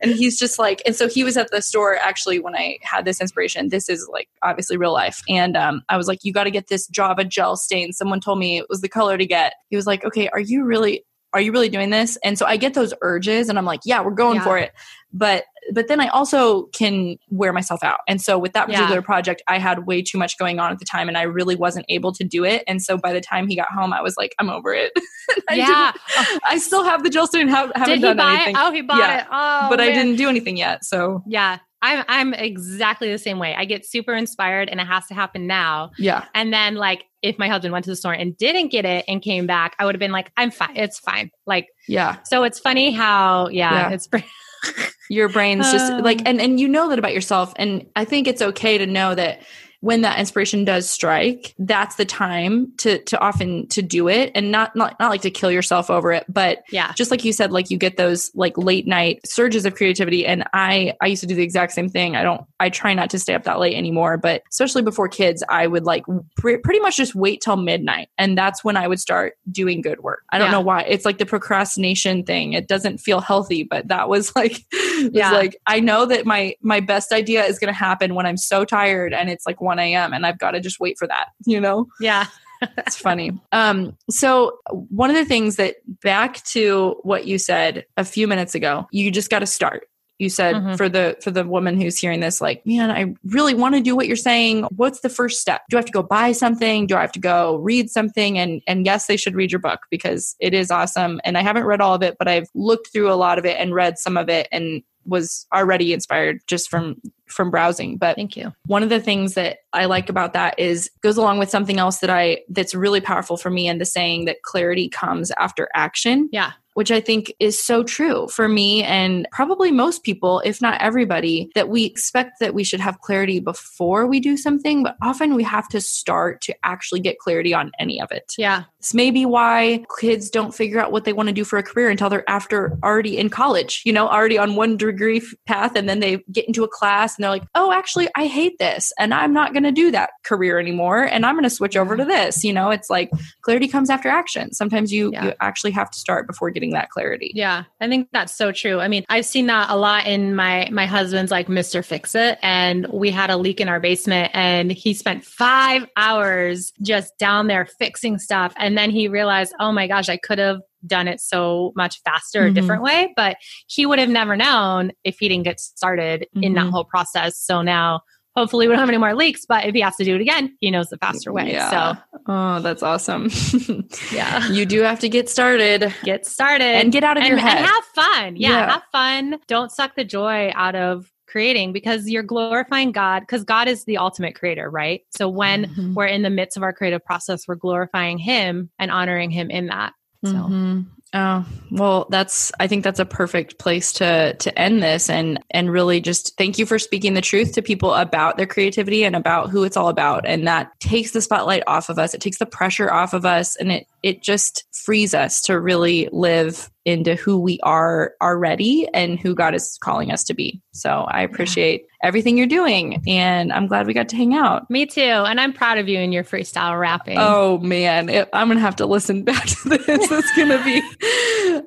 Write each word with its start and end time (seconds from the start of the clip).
And 0.00 0.12
he's 0.12 0.38
just 0.38 0.58
like, 0.58 0.82
and 0.86 0.96
so 0.96 1.08
he 1.08 1.24
was 1.24 1.36
at 1.36 1.50
the 1.50 1.60
store 1.62 1.96
actually 1.96 2.40
when 2.40 2.54
I 2.54 2.78
had 2.82 3.04
this 3.04 3.20
inspiration 3.20 3.68
this 3.74 3.88
is 3.88 4.08
like 4.12 4.28
obviously 4.42 4.76
real 4.76 4.92
life. 4.92 5.22
And 5.28 5.56
um, 5.56 5.82
I 5.88 5.96
was 5.96 6.06
like, 6.06 6.20
you 6.22 6.32
got 6.32 6.44
to 6.44 6.50
get 6.50 6.68
this 6.68 6.86
Java 6.88 7.24
gel 7.24 7.56
stain. 7.56 7.92
Someone 7.92 8.20
told 8.20 8.38
me 8.38 8.58
it 8.58 8.66
was 8.68 8.80
the 8.80 8.88
color 8.88 9.18
to 9.18 9.26
get. 9.26 9.54
He 9.68 9.76
was 9.76 9.86
like, 9.86 10.04
okay, 10.04 10.28
are 10.28 10.40
you 10.40 10.64
really, 10.64 11.04
are 11.34 11.40
you 11.40 11.52
really 11.52 11.68
doing 11.68 11.90
this? 11.90 12.16
And 12.24 12.38
so 12.38 12.46
I 12.46 12.56
get 12.56 12.74
those 12.74 12.94
urges 13.02 13.48
and 13.48 13.58
I'm 13.58 13.64
like, 13.64 13.80
yeah, 13.84 14.00
we're 14.02 14.12
going 14.12 14.36
yeah. 14.36 14.44
for 14.44 14.56
it. 14.56 14.72
But 15.12 15.44
but 15.72 15.88
then 15.88 16.00
I 16.00 16.08
also 16.08 16.64
can 16.66 17.16
wear 17.30 17.52
myself 17.52 17.82
out. 17.82 18.00
And 18.06 18.20
so 18.20 18.38
with 18.38 18.52
that 18.52 18.66
particular 18.66 18.96
yeah. 18.96 19.00
project, 19.00 19.42
I 19.48 19.58
had 19.58 19.86
way 19.86 20.02
too 20.02 20.18
much 20.18 20.38
going 20.38 20.60
on 20.60 20.70
at 20.70 20.78
the 20.78 20.84
time 20.84 21.08
and 21.08 21.16
I 21.16 21.22
really 21.22 21.56
wasn't 21.56 21.86
able 21.88 22.12
to 22.12 22.24
do 22.24 22.44
it. 22.44 22.64
And 22.66 22.82
so 22.82 22.98
by 22.98 23.12
the 23.12 23.20
time 23.20 23.48
he 23.48 23.56
got 23.56 23.68
home, 23.70 23.92
I 23.92 24.02
was 24.02 24.16
like, 24.16 24.34
I'm 24.38 24.50
over 24.50 24.74
it. 24.74 24.92
I 25.48 25.54
yeah. 25.54 25.92
I 26.46 26.58
still 26.58 26.84
have 26.84 27.02
the 27.02 27.10
gel 27.10 27.26
stain, 27.26 27.48
haven't 27.48 27.82
Did 27.86 28.02
done 28.02 28.16
buy 28.18 28.34
anything. 28.34 28.56
It? 28.56 28.60
Oh, 28.60 28.72
he 28.72 28.82
bought 28.82 28.98
yeah. 28.98 29.20
it. 29.20 29.26
Oh, 29.30 29.66
but 29.70 29.78
man. 29.78 29.88
I 29.88 29.92
didn't 29.92 30.16
do 30.16 30.28
anything 30.28 30.56
yet. 30.56 30.84
So 30.84 31.22
yeah. 31.26 31.58
I'm 31.82 32.02
I'm 32.08 32.34
exactly 32.34 33.10
the 33.12 33.18
same 33.18 33.38
way. 33.38 33.54
I 33.54 33.66
get 33.66 33.84
super 33.84 34.14
inspired 34.14 34.70
and 34.70 34.80
it 34.80 34.86
has 34.86 35.06
to 35.08 35.14
happen 35.14 35.46
now. 35.46 35.90
Yeah. 35.98 36.24
And 36.34 36.50
then 36.50 36.76
like 36.76 37.04
if 37.24 37.38
my 37.38 37.48
husband 37.48 37.72
went 37.72 37.84
to 37.86 37.90
the 37.90 37.96
store 37.96 38.12
and 38.12 38.36
didn't 38.36 38.68
get 38.68 38.84
it 38.84 39.06
and 39.08 39.22
came 39.22 39.46
back, 39.46 39.74
I 39.78 39.86
would 39.86 39.94
have 39.94 40.00
been 40.00 40.12
like, 40.12 40.30
I'm 40.36 40.50
fine. 40.50 40.76
It's 40.76 40.98
fine. 40.98 41.30
Like 41.46 41.68
yeah. 41.88 42.18
So 42.24 42.44
it's 42.44 42.58
funny 42.58 42.92
how 42.92 43.48
yeah, 43.48 43.88
yeah. 43.88 43.90
it's 43.90 44.08
your 45.10 45.30
brain's 45.30 45.72
just 45.72 46.04
like 46.04 46.18
um. 46.20 46.26
and 46.26 46.40
and 46.40 46.60
you 46.60 46.68
know 46.68 46.90
that 46.90 46.98
about 46.98 47.14
yourself 47.14 47.52
and 47.56 47.86
I 47.96 48.04
think 48.04 48.28
it's 48.28 48.42
okay 48.42 48.78
to 48.78 48.86
know 48.86 49.14
that 49.14 49.42
when 49.84 50.00
that 50.00 50.18
inspiration 50.18 50.64
does 50.64 50.88
strike, 50.88 51.54
that's 51.58 51.96
the 51.96 52.06
time 52.06 52.72
to 52.78 53.00
to 53.00 53.20
often 53.20 53.68
to 53.68 53.82
do 53.82 54.08
it 54.08 54.32
and 54.34 54.50
not 54.50 54.74
not 54.74 54.98
not 54.98 55.10
like 55.10 55.20
to 55.20 55.30
kill 55.30 55.50
yourself 55.50 55.90
over 55.90 56.10
it, 56.10 56.24
but 56.26 56.64
yeah, 56.70 56.94
just 56.94 57.10
like 57.10 57.22
you 57.22 57.34
said, 57.34 57.52
like 57.52 57.68
you 57.68 57.76
get 57.76 57.98
those 57.98 58.30
like 58.34 58.56
late 58.56 58.86
night 58.86 59.20
surges 59.26 59.66
of 59.66 59.74
creativity. 59.74 60.24
And 60.24 60.44
I 60.54 60.94
I 61.02 61.08
used 61.08 61.20
to 61.20 61.26
do 61.26 61.34
the 61.34 61.42
exact 61.42 61.72
same 61.72 61.90
thing. 61.90 62.16
I 62.16 62.22
don't 62.22 62.46
I 62.58 62.70
try 62.70 62.94
not 62.94 63.10
to 63.10 63.18
stay 63.18 63.34
up 63.34 63.42
that 63.42 63.58
late 63.58 63.76
anymore, 63.76 64.16
but 64.16 64.42
especially 64.50 64.80
before 64.80 65.06
kids, 65.06 65.44
I 65.50 65.66
would 65.66 65.84
like 65.84 66.06
pre- 66.38 66.56
pretty 66.56 66.80
much 66.80 66.96
just 66.96 67.14
wait 67.14 67.42
till 67.42 67.56
midnight, 67.56 68.08
and 68.16 68.38
that's 68.38 68.64
when 68.64 68.78
I 68.78 68.88
would 68.88 69.00
start 69.00 69.36
doing 69.52 69.82
good 69.82 70.00
work. 70.00 70.22
I 70.30 70.38
don't 70.38 70.46
yeah. 70.46 70.52
know 70.52 70.60
why. 70.62 70.84
It's 70.84 71.04
like 71.04 71.18
the 71.18 71.26
procrastination 71.26 72.24
thing. 72.24 72.54
It 72.54 72.68
doesn't 72.68 73.02
feel 73.02 73.20
healthy, 73.20 73.64
but 73.64 73.88
that 73.88 74.08
was 74.08 74.34
like 74.36 74.64
yeah. 75.12 75.30
like 75.32 75.56
I 75.66 75.80
know 75.80 76.06
that 76.06 76.26
my 76.26 76.54
my 76.60 76.80
best 76.80 77.12
idea 77.12 77.44
is 77.44 77.58
going 77.58 77.72
to 77.72 77.78
happen 77.78 78.14
when 78.14 78.26
I'm 78.26 78.36
so 78.36 78.64
tired 78.64 79.12
and 79.12 79.30
it's 79.30 79.46
like 79.46 79.60
one 79.60 79.78
a.m. 79.78 80.12
and 80.12 80.26
I've 80.26 80.38
got 80.38 80.52
to 80.52 80.60
just 80.60 80.80
wait 80.80 80.98
for 80.98 81.06
that, 81.06 81.28
you 81.46 81.60
know? 81.60 81.88
Yeah. 82.00 82.26
That's 82.76 82.96
funny. 82.96 83.38
Um, 83.52 83.96
so 84.08 84.58
one 84.70 85.10
of 85.10 85.16
the 85.16 85.24
things 85.24 85.56
that 85.56 85.76
back 86.02 86.42
to 86.44 86.96
what 87.02 87.26
you 87.26 87.38
said 87.38 87.84
a 87.96 88.04
few 88.04 88.26
minutes 88.26 88.54
ago, 88.54 88.86
you 88.90 89.10
just 89.10 89.30
got 89.30 89.40
to 89.40 89.46
start. 89.46 89.88
You 90.18 90.28
said 90.28 90.54
mm-hmm. 90.54 90.74
for 90.74 90.88
the 90.88 91.16
for 91.22 91.30
the 91.30 91.44
woman 91.44 91.80
who's 91.80 91.98
hearing 91.98 92.20
this, 92.20 92.40
like, 92.40 92.64
man, 92.64 92.90
I 92.90 93.14
really 93.24 93.54
want 93.54 93.74
to 93.74 93.80
do 93.80 93.96
what 93.96 94.06
you're 94.06 94.16
saying. 94.16 94.64
What's 94.76 95.00
the 95.00 95.08
first 95.08 95.40
step? 95.40 95.62
Do 95.70 95.76
I 95.76 95.78
have 95.78 95.86
to 95.86 95.92
go 95.92 96.02
buy 96.02 96.32
something? 96.32 96.86
Do 96.86 96.96
I 96.96 97.00
have 97.00 97.12
to 97.12 97.20
go 97.20 97.56
read 97.56 97.90
something? 97.90 98.38
And 98.38 98.62
and 98.66 98.86
yes, 98.86 99.06
they 99.06 99.16
should 99.16 99.34
read 99.34 99.50
your 99.50 99.58
book 99.58 99.80
because 99.90 100.36
it 100.38 100.54
is 100.54 100.70
awesome. 100.70 101.20
And 101.24 101.36
I 101.36 101.42
haven't 101.42 101.64
read 101.64 101.80
all 101.80 101.94
of 101.94 102.02
it, 102.02 102.16
but 102.18 102.28
I've 102.28 102.48
looked 102.54 102.92
through 102.92 103.10
a 103.10 103.14
lot 103.14 103.38
of 103.38 103.44
it 103.44 103.58
and 103.58 103.74
read 103.74 103.98
some 103.98 104.16
of 104.16 104.28
it 104.28 104.48
and 104.52 104.82
was 105.06 105.46
already 105.52 105.92
inspired 105.92 106.40
just 106.46 106.70
from 106.70 106.96
from 107.26 107.50
browsing 107.50 107.96
but 107.96 108.16
thank 108.16 108.36
you 108.36 108.52
one 108.66 108.82
of 108.82 108.88
the 108.88 109.00
things 109.00 109.34
that 109.34 109.58
i 109.72 109.84
like 109.84 110.08
about 110.08 110.32
that 110.32 110.58
is 110.58 110.90
goes 111.02 111.16
along 111.16 111.38
with 111.38 111.50
something 111.50 111.78
else 111.78 111.98
that 111.98 112.10
i 112.10 112.38
that's 112.48 112.74
really 112.74 113.00
powerful 113.00 113.36
for 113.36 113.50
me 113.50 113.68
and 113.68 113.80
the 113.80 113.84
saying 113.84 114.24
that 114.24 114.42
clarity 114.42 114.88
comes 114.88 115.30
after 115.32 115.68
action 115.74 116.28
yeah 116.32 116.52
which 116.74 116.90
I 116.90 117.00
think 117.00 117.32
is 117.40 117.60
so 117.60 117.82
true 117.82 118.28
for 118.28 118.48
me 118.48 118.82
and 118.82 119.26
probably 119.32 119.70
most 119.70 120.02
people, 120.02 120.40
if 120.44 120.60
not 120.60 120.80
everybody, 120.80 121.50
that 121.54 121.68
we 121.68 121.84
expect 121.84 122.40
that 122.40 122.54
we 122.54 122.64
should 122.64 122.80
have 122.80 123.00
clarity 123.00 123.40
before 123.40 124.06
we 124.06 124.20
do 124.20 124.36
something, 124.36 124.82
but 124.82 124.96
often 125.02 125.34
we 125.34 125.42
have 125.44 125.68
to 125.68 125.80
start 125.80 126.40
to 126.42 126.54
actually 126.64 127.00
get 127.00 127.18
clarity 127.18 127.54
on 127.54 127.72
any 127.78 128.00
of 128.00 128.10
it. 128.10 128.34
Yeah. 128.36 128.64
This 128.80 128.92
may 128.92 129.10
be 129.10 129.24
why 129.24 129.84
kids 129.98 130.30
don't 130.30 130.54
figure 130.54 130.80
out 130.80 130.92
what 130.92 131.04
they 131.04 131.12
want 131.12 131.28
to 131.28 131.32
do 131.32 131.44
for 131.44 131.58
a 131.58 131.62
career 131.62 131.88
until 131.88 132.10
they're 132.10 132.28
after 132.28 132.76
already 132.82 133.16
in 133.16 133.30
college, 133.30 133.82
you 133.84 133.92
know, 133.92 134.08
already 134.08 134.36
on 134.36 134.56
one 134.56 134.76
degree 134.76 135.22
path, 135.46 135.76
and 135.76 135.88
then 135.88 136.00
they 136.00 136.22
get 136.30 136.46
into 136.46 136.64
a 136.64 136.68
class 136.68 137.16
and 137.16 137.24
they're 137.24 137.30
like, 137.30 137.44
oh, 137.54 137.72
actually, 137.72 138.08
I 138.14 138.26
hate 138.26 138.58
this 138.58 138.92
and 138.98 139.14
I'm 139.14 139.32
not 139.32 139.52
going 139.52 139.62
to 139.62 139.72
do 139.72 139.90
that 139.92 140.10
career 140.24 140.58
anymore 140.58 141.04
and 141.04 141.24
I'm 141.24 141.34
going 141.34 141.44
to 141.44 141.50
switch 141.50 141.76
over 141.76 141.96
to 141.96 142.04
this. 142.04 142.44
You 142.44 142.52
know, 142.52 142.70
it's 142.70 142.90
like 142.90 143.10
clarity 143.42 143.68
comes 143.68 143.90
after 143.90 144.08
action. 144.08 144.52
Sometimes 144.52 144.92
you, 144.92 145.12
yeah. 145.12 145.26
you 145.26 145.32
actually 145.40 145.70
have 145.70 145.90
to 145.90 145.98
start 145.98 146.26
before 146.26 146.50
getting 146.50 146.63
that 146.70 146.90
clarity. 146.90 147.32
Yeah, 147.34 147.64
I 147.80 147.88
think 147.88 148.08
that's 148.12 148.36
so 148.36 148.52
true. 148.52 148.80
I 148.80 148.88
mean, 148.88 149.04
I've 149.08 149.26
seen 149.26 149.46
that 149.46 149.70
a 149.70 149.76
lot 149.76 150.06
in 150.06 150.34
my 150.34 150.68
my 150.70 150.86
husband's 150.86 151.30
like 151.30 151.48
Mr. 151.48 151.84
Fix 151.84 152.14
It 152.14 152.38
and 152.42 152.86
we 152.92 153.10
had 153.10 153.30
a 153.30 153.36
leak 153.36 153.60
in 153.60 153.68
our 153.68 153.80
basement 153.80 154.30
and 154.34 154.70
he 154.70 154.94
spent 154.94 155.24
5 155.24 155.86
hours 155.96 156.72
just 156.82 157.16
down 157.18 157.46
there 157.46 157.66
fixing 157.66 158.18
stuff 158.18 158.54
and 158.56 158.76
then 158.76 158.90
he 158.90 159.08
realized, 159.08 159.54
"Oh 159.60 159.72
my 159.72 159.86
gosh, 159.86 160.08
I 160.08 160.16
could 160.16 160.38
have 160.38 160.60
done 160.86 161.08
it 161.08 161.20
so 161.20 161.72
much 161.76 162.00
faster 162.02 162.40
mm-hmm. 162.40 162.50
a 162.50 162.52
different 162.60 162.82
way 162.82 163.10
but 163.16 163.38
he 163.66 163.86
would 163.86 163.98
have 163.98 164.10
never 164.10 164.36
known 164.36 164.92
if 165.02 165.18
he 165.18 165.30
didn't 165.30 165.44
get 165.44 165.58
started 165.58 166.26
mm-hmm. 166.34 166.42
in 166.42 166.52
that 166.52 166.62
mm-hmm. 166.62 166.70
whole 166.70 166.84
process 166.84 167.38
so 167.38 167.62
now 167.62 168.02
hopefully 168.36 168.66
we 168.66 168.72
don't 168.72 168.80
have 168.80 168.88
any 168.88 168.98
more 168.98 169.14
leaks 169.14 169.44
but 169.46 169.64
if 169.64 169.74
he 169.74 169.80
has 169.80 169.96
to 169.96 170.04
do 170.04 170.14
it 170.14 170.20
again 170.20 170.56
he 170.60 170.70
knows 170.70 170.88
the 170.88 170.98
faster 170.98 171.32
way 171.32 171.52
yeah. 171.52 171.94
so 171.94 172.00
oh 172.26 172.60
that's 172.60 172.82
awesome 172.82 173.28
yeah 174.12 174.48
you 174.48 174.66
do 174.66 174.82
have 174.82 175.00
to 175.00 175.08
get 175.08 175.28
started 175.28 175.92
get 176.02 176.26
started 176.26 176.64
and 176.64 176.92
get 176.92 177.04
out 177.04 177.16
of 177.16 177.22
and, 177.22 177.30
your 177.30 177.38
head 177.38 177.58
and 177.58 177.66
have 177.66 177.84
fun 177.84 178.36
yeah, 178.36 178.48
yeah 178.50 178.72
have 178.72 178.82
fun 178.92 179.38
don't 179.46 179.70
suck 179.70 179.94
the 179.96 180.04
joy 180.04 180.50
out 180.54 180.74
of 180.74 181.10
creating 181.34 181.72
because 181.72 182.08
you're 182.08 182.22
glorifying 182.22 182.92
God 182.92 183.20
because 183.20 183.42
God 183.42 183.66
is 183.66 183.86
the 183.86 183.98
ultimate 183.98 184.36
creator, 184.36 184.70
right? 184.70 185.00
So 185.10 185.28
when 185.28 185.64
mm-hmm. 185.64 185.94
we're 185.94 186.06
in 186.06 186.22
the 186.22 186.30
midst 186.30 186.56
of 186.56 186.62
our 186.62 186.72
creative 186.72 187.04
process, 187.04 187.48
we're 187.48 187.56
glorifying 187.56 188.18
Him 188.18 188.70
and 188.78 188.88
honoring 188.88 189.32
Him 189.32 189.50
in 189.50 189.66
that. 189.66 189.94
So. 190.24 190.30
Mm-hmm. 190.30 190.80
Oh, 191.16 191.46
well, 191.70 192.08
that's 192.10 192.50
I 192.58 192.66
think 192.66 192.82
that's 192.82 192.98
a 192.98 193.04
perfect 193.04 193.60
place 193.60 193.92
to 193.94 194.34
to 194.34 194.58
end 194.58 194.82
this 194.82 195.08
and 195.08 195.38
and 195.50 195.70
really 195.70 196.00
just 196.00 196.36
thank 196.36 196.58
you 196.58 196.66
for 196.66 196.76
speaking 196.76 197.14
the 197.14 197.20
truth 197.20 197.52
to 197.52 197.62
people 197.62 197.94
about 197.94 198.36
their 198.36 198.48
creativity 198.48 199.04
and 199.04 199.14
about 199.14 199.48
who 199.48 199.62
it's 199.62 199.76
all 199.76 199.88
about 199.88 200.26
and 200.26 200.44
that 200.48 200.72
takes 200.80 201.12
the 201.12 201.20
spotlight 201.20 201.62
off 201.68 201.88
of 201.88 202.00
us. 202.00 202.14
It 202.14 202.20
takes 202.20 202.38
the 202.38 202.46
pressure 202.46 202.92
off 202.92 203.14
of 203.14 203.24
us 203.24 203.54
and 203.54 203.70
it 203.70 203.86
it 204.02 204.22
just 204.22 204.64
frees 204.72 205.14
us 205.14 205.40
to 205.42 205.60
really 205.60 206.08
live 206.10 206.68
into 206.84 207.14
who 207.14 207.38
we 207.38 207.58
are 207.62 208.12
already 208.20 208.86
and 208.92 209.18
who 209.18 209.34
God 209.34 209.54
is 209.54 209.78
calling 209.82 210.10
us 210.10 210.24
to 210.24 210.34
be. 210.34 210.60
So 210.72 211.06
I 211.08 211.22
appreciate 211.22 211.86
everything 212.02 212.36
you're 212.36 212.46
doing 212.46 213.02
and 213.06 213.52
I'm 213.52 213.66
glad 213.66 213.86
we 213.86 213.94
got 213.94 214.08
to 214.10 214.16
hang 214.16 214.34
out. 214.34 214.70
Me 214.70 214.84
too. 214.84 215.00
And 215.00 215.40
I'm 215.40 215.52
proud 215.52 215.78
of 215.78 215.88
you 215.88 215.98
and 215.98 216.12
your 216.12 216.24
freestyle 216.24 216.78
rapping. 216.78 217.16
Oh 217.18 217.58
man, 217.58 218.08
it, 218.08 218.28
I'm 218.32 218.48
going 218.48 218.58
to 218.58 218.62
have 218.62 218.76
to 218.76 218.86
listen 218.86 219.22
back 219.24 219.46
to 219.46 219.68
this. 219.68 219.86
It's 219.88 220.36
going 220.36 220.50
to 220.50 220.62
be, 220.62 220.82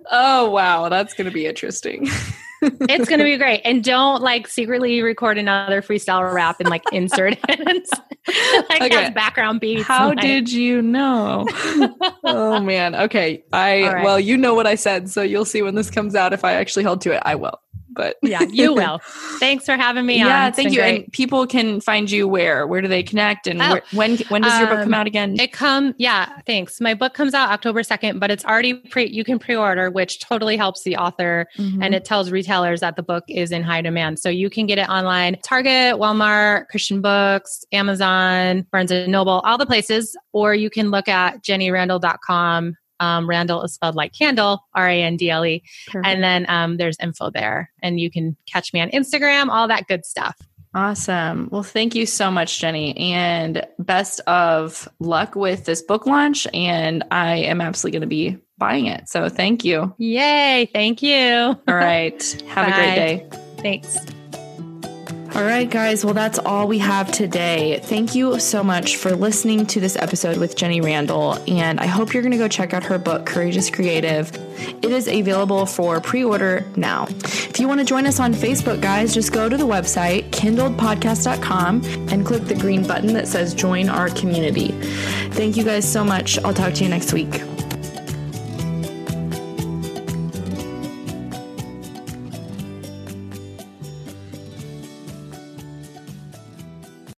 oh 0.12 0.50
wow, 0.52 0.90
that's 0.90 1.14
going 1.14 1.26
to 1.26 1.34
be 1.34 1.46
interesting. 1.46 2.08
it's 2.62 3.10
going 3.10 3.20
to 3.20 3.26
be 3.26 3.38
great. 3.38 3.62
And 3.64 3.84
don't 3.84 4.22
like 4.22 4.48
secretly 4.48 5.02
record 5.02 5.38
another 5.38 5.82
freestyle 5.82 6.34
rap 6.34 6.60
and 6.60 6.70
like 6.70 6.84
insert 6.92 7.38
it. 7.48 7.90
like 8.70 8.82
okay. 8.82 9.10
background 9.12 9.60
beats. 9.60 9.84
How 9.84 10.14
did 10.14 10.52
you 10.52 10.82
know? 10.82 11.48
oh 12.24 12.60
man. 12.60 12.96
Okay. 12.96 13.44
I 13.54 13.84
right. 13.84 14.04
well, 14.04 14.20
you 14.20 14.38
know 14.38 14.54
what 14.54 14.68
I 14.68 14.76
said, 14.76 15.10
so 15.10 15.22
you'll 15.22 15.46
see 15.46 15.62
when 15.62 15.76
this 15.76 15.90
comes 15.90 16.16
out 16.16 16.34
if 16.34 16.44
I 16.44 16.54
actually 16.54 16.84
held 16.84 17.02
to 17.02 17.12
it. 17.12 17.22
I 17.26 17.36
will 17.36 17.60
but 17.98 18.16
yeah, 18.24 18.44
you 18.44 18.74
will. 18.74 19.00
Thanks 19.40 19.66
for 19.66 19.76
having 19.76 20.06
me 20.06 20.20
yeah, 20.20 20.46
on. 20.46 20.54
thank 20.54 20.72
you. 20.72 20.80
Great. 20.80 21.04
And 21.04 21.12
people 21.12 21.46
can 21.48 21.82
find 21.82 22.10
you 22.10 22.28
where? 22.28 22.66
Where 22.66 22.82
do 22.82 22.88
they 22.88 23.04
connect? 23.04 23.48
And 23.48 23.62
oh, 23.62 23.74
where, 23.74 23.84
when 23.92 24.18
when 24.30 24.42
does 24.44 24.58
your 24.60 24.70
book 24.70 24.80
come 24.84 24.94
um, 24.94 25.00
out 25.02 25.08
again? 25.08 25.38
It 25.40 25.52
come 25.52 25.94
yeah, 25.98 26.40
thanks. 26.46 26.80
My 26.80 26.94
book 26.94 27.14
comes 27.14 27.34
out 27.34 27.50
October 27.50 27.82
2nd, 27.82 28.20
but 28.20 28.32
it's 28.32 28.46
already 28.46 28.76
pre 28.76 29.08
you 29.10 29.26
can 29.26 29.40
pre-order, 29.40 29.90
which 29.90 30.20
totally 30.20 30.56
helps 30.56 30.84
the 30.84 30.96
author 30.96 31.48
mm-hmm. 31.58 31.82
and 31.82 31.96
it 31.96 32.06
tells 32.06 32.32
retailers 32.32 32.80
that 32.80 32.96
the 32.96 33.04
book 33.04 33.24
is 33.28 33.52
in 33.52 33.64
high 33.64 33.82
demand. 33.82 34.20
So 34.20 34.30
you 34.30 34.50
can 34.50 34.68
get 34.68 34.78
it 34.78 34.88
online, 34.88 35.38
Target, 35.44 35.96
Walmart, 35.96 36.68
Christian 36.68 37.02
Books, 37.02 37.66
Amazon, 37.72 38.66
Barnes 38.72 38.92
and 38.92 39.12
Noble, 39.12 39.42
all 39.46 39.58
the 39.58 39.66
places, 39.66 40.16
or 40.32 40.54
you 40.54 40.70
can 40.70 40.92
look 40.92 41.08
at 41.08 41.44
jennyrandle.com 41.44 42.76
um, 43.00 43.28
Randle 43.28 43.64
is 43.64 43.74
spelled 43.74 43.96
like 43.96 44.14
candle, 44.14 44.66
R 44.74 44.88
A 44.88 45.02
N 45.04 45.18
D 45.18 45.30
L 45.30 45.46
E. 45.46 45.64
And 46.04 46.24
then 46.24 46.46
um, 46.50 46.78
there's 46.78 46.98
info 47.02 47.30
there, 47.30 47.72
and 47.82 48.00
you 48.00 48.12
can 48.12 48.36
catch 48.46 48.74
me 48.74 48.82
on 48.82 48.90
Instagram, 48.90 49.50
all 49.50 49.68
that 49.68 49.88
good 49.88 50.06
stuff. 50.06 50.36
Awesome. 50.74 51.50
Well, 51.52 51.64
thank 51.64 51.96
you 51.96 52.06
so 52.06 52.30
much, 52.30 52.60
Jenny, 52.60 52.96
and 52.98 53.66
best 53.80 54.20
of 54.22 54.88
luck 55.00 55.36
with 55.36 55.66
this 55.66 55.82
book 55.82 56.06
launch. 56.06 56.46
And 56.54 57.04
I 57.10 57.38
am 57.38 57.62
absolutely 57.62 58.00
going 58.00 58.02
to 58.02 58.08
be 58.08 58.38
buying 58.60 58.86
it. 58.86 59.10
So 59.10 59.28
thank 59.30 59.66
you. 59.66 59.94
Yay. 59.98 60.70
Thank 60.72 61.02
you. 61.02 61.58
All 61.68 61.76
right. 61.76 62.22
Have 62.48 62.68
a 62.68 62.72
great 62.72 62.96
day. 62.96 63.30
Thanks. 63.58 64.17
All 65.36 65.44
right, 65.44 65.70
guys. 65.70 66.04
Well, 66.04 66.14
that's 66.14 66.40
all 66.40 66.68
we 66.68 66.80
have 66.80 67.12
today. 67.12 67.80
Thank 67.84 68.16
you 68.16 68.40
so 68.40 68.64
much 68.64 68.96
for 68.96 69.16
listening 69.16 69.66
to 69.68 69.80
this 69.80 69.96
episode 69.96 70.38
with 70.38 70.56
Jenny 70.56 70.82
Randle. 70.82 71.38
And 71.48 71.80
I 71.80 71.86
hope 71.86 72.14
you're 72.14 72.24
going 72.24 72.32
to 72.32 72.38
go 72.38 72.48
check 72.48 72.74
out 72.74 72.84
her 72.86 72.98
book, 72.98 73.26
Courageous 73.26 73.70
Creative. 73.70 74.32
It 74.82 74.92
is 74.92 75.08
available 75.08 75.66
for 75.66 76.00
pre 76.02 76.24
order 76.24 76.66
now. 76.76 77.08
If 77.10 77.60
you 77.60 77.68
want 77.68 77.80
to 77.82 77.86
join 77.86 78.08
us 78.08 78.20
on 78.20 78.34
Facebook, 78.34 78.82
guys, 78.82 79.14
just 79.14 79.32
go 79.32 79.50
to 79.50 79.58
the 79.58 79.68
website, 79.68 80.30
kindledpodcast.com, 80.32 81.84
and 82.10 82.26
click 82.26 82.46
the 82.46 82.56
green 82.56 82.88
button 82.88 83.14
that 83.14 83.28
says 83.28 83.54
join 83.54 83.90
our 83.90 84.10
community. 84.10 84.70
Thank 85.32 85.58
you 85.58 85.64
guys 85.64 85.92
so 85.92 86.04
much. 86.04 86.40
I'll 86.40 86.54
talk 86.54 86.74
to 86.76 86.84
you 86.84 86.90
next 86.90 87.14
week. 87.14 87.42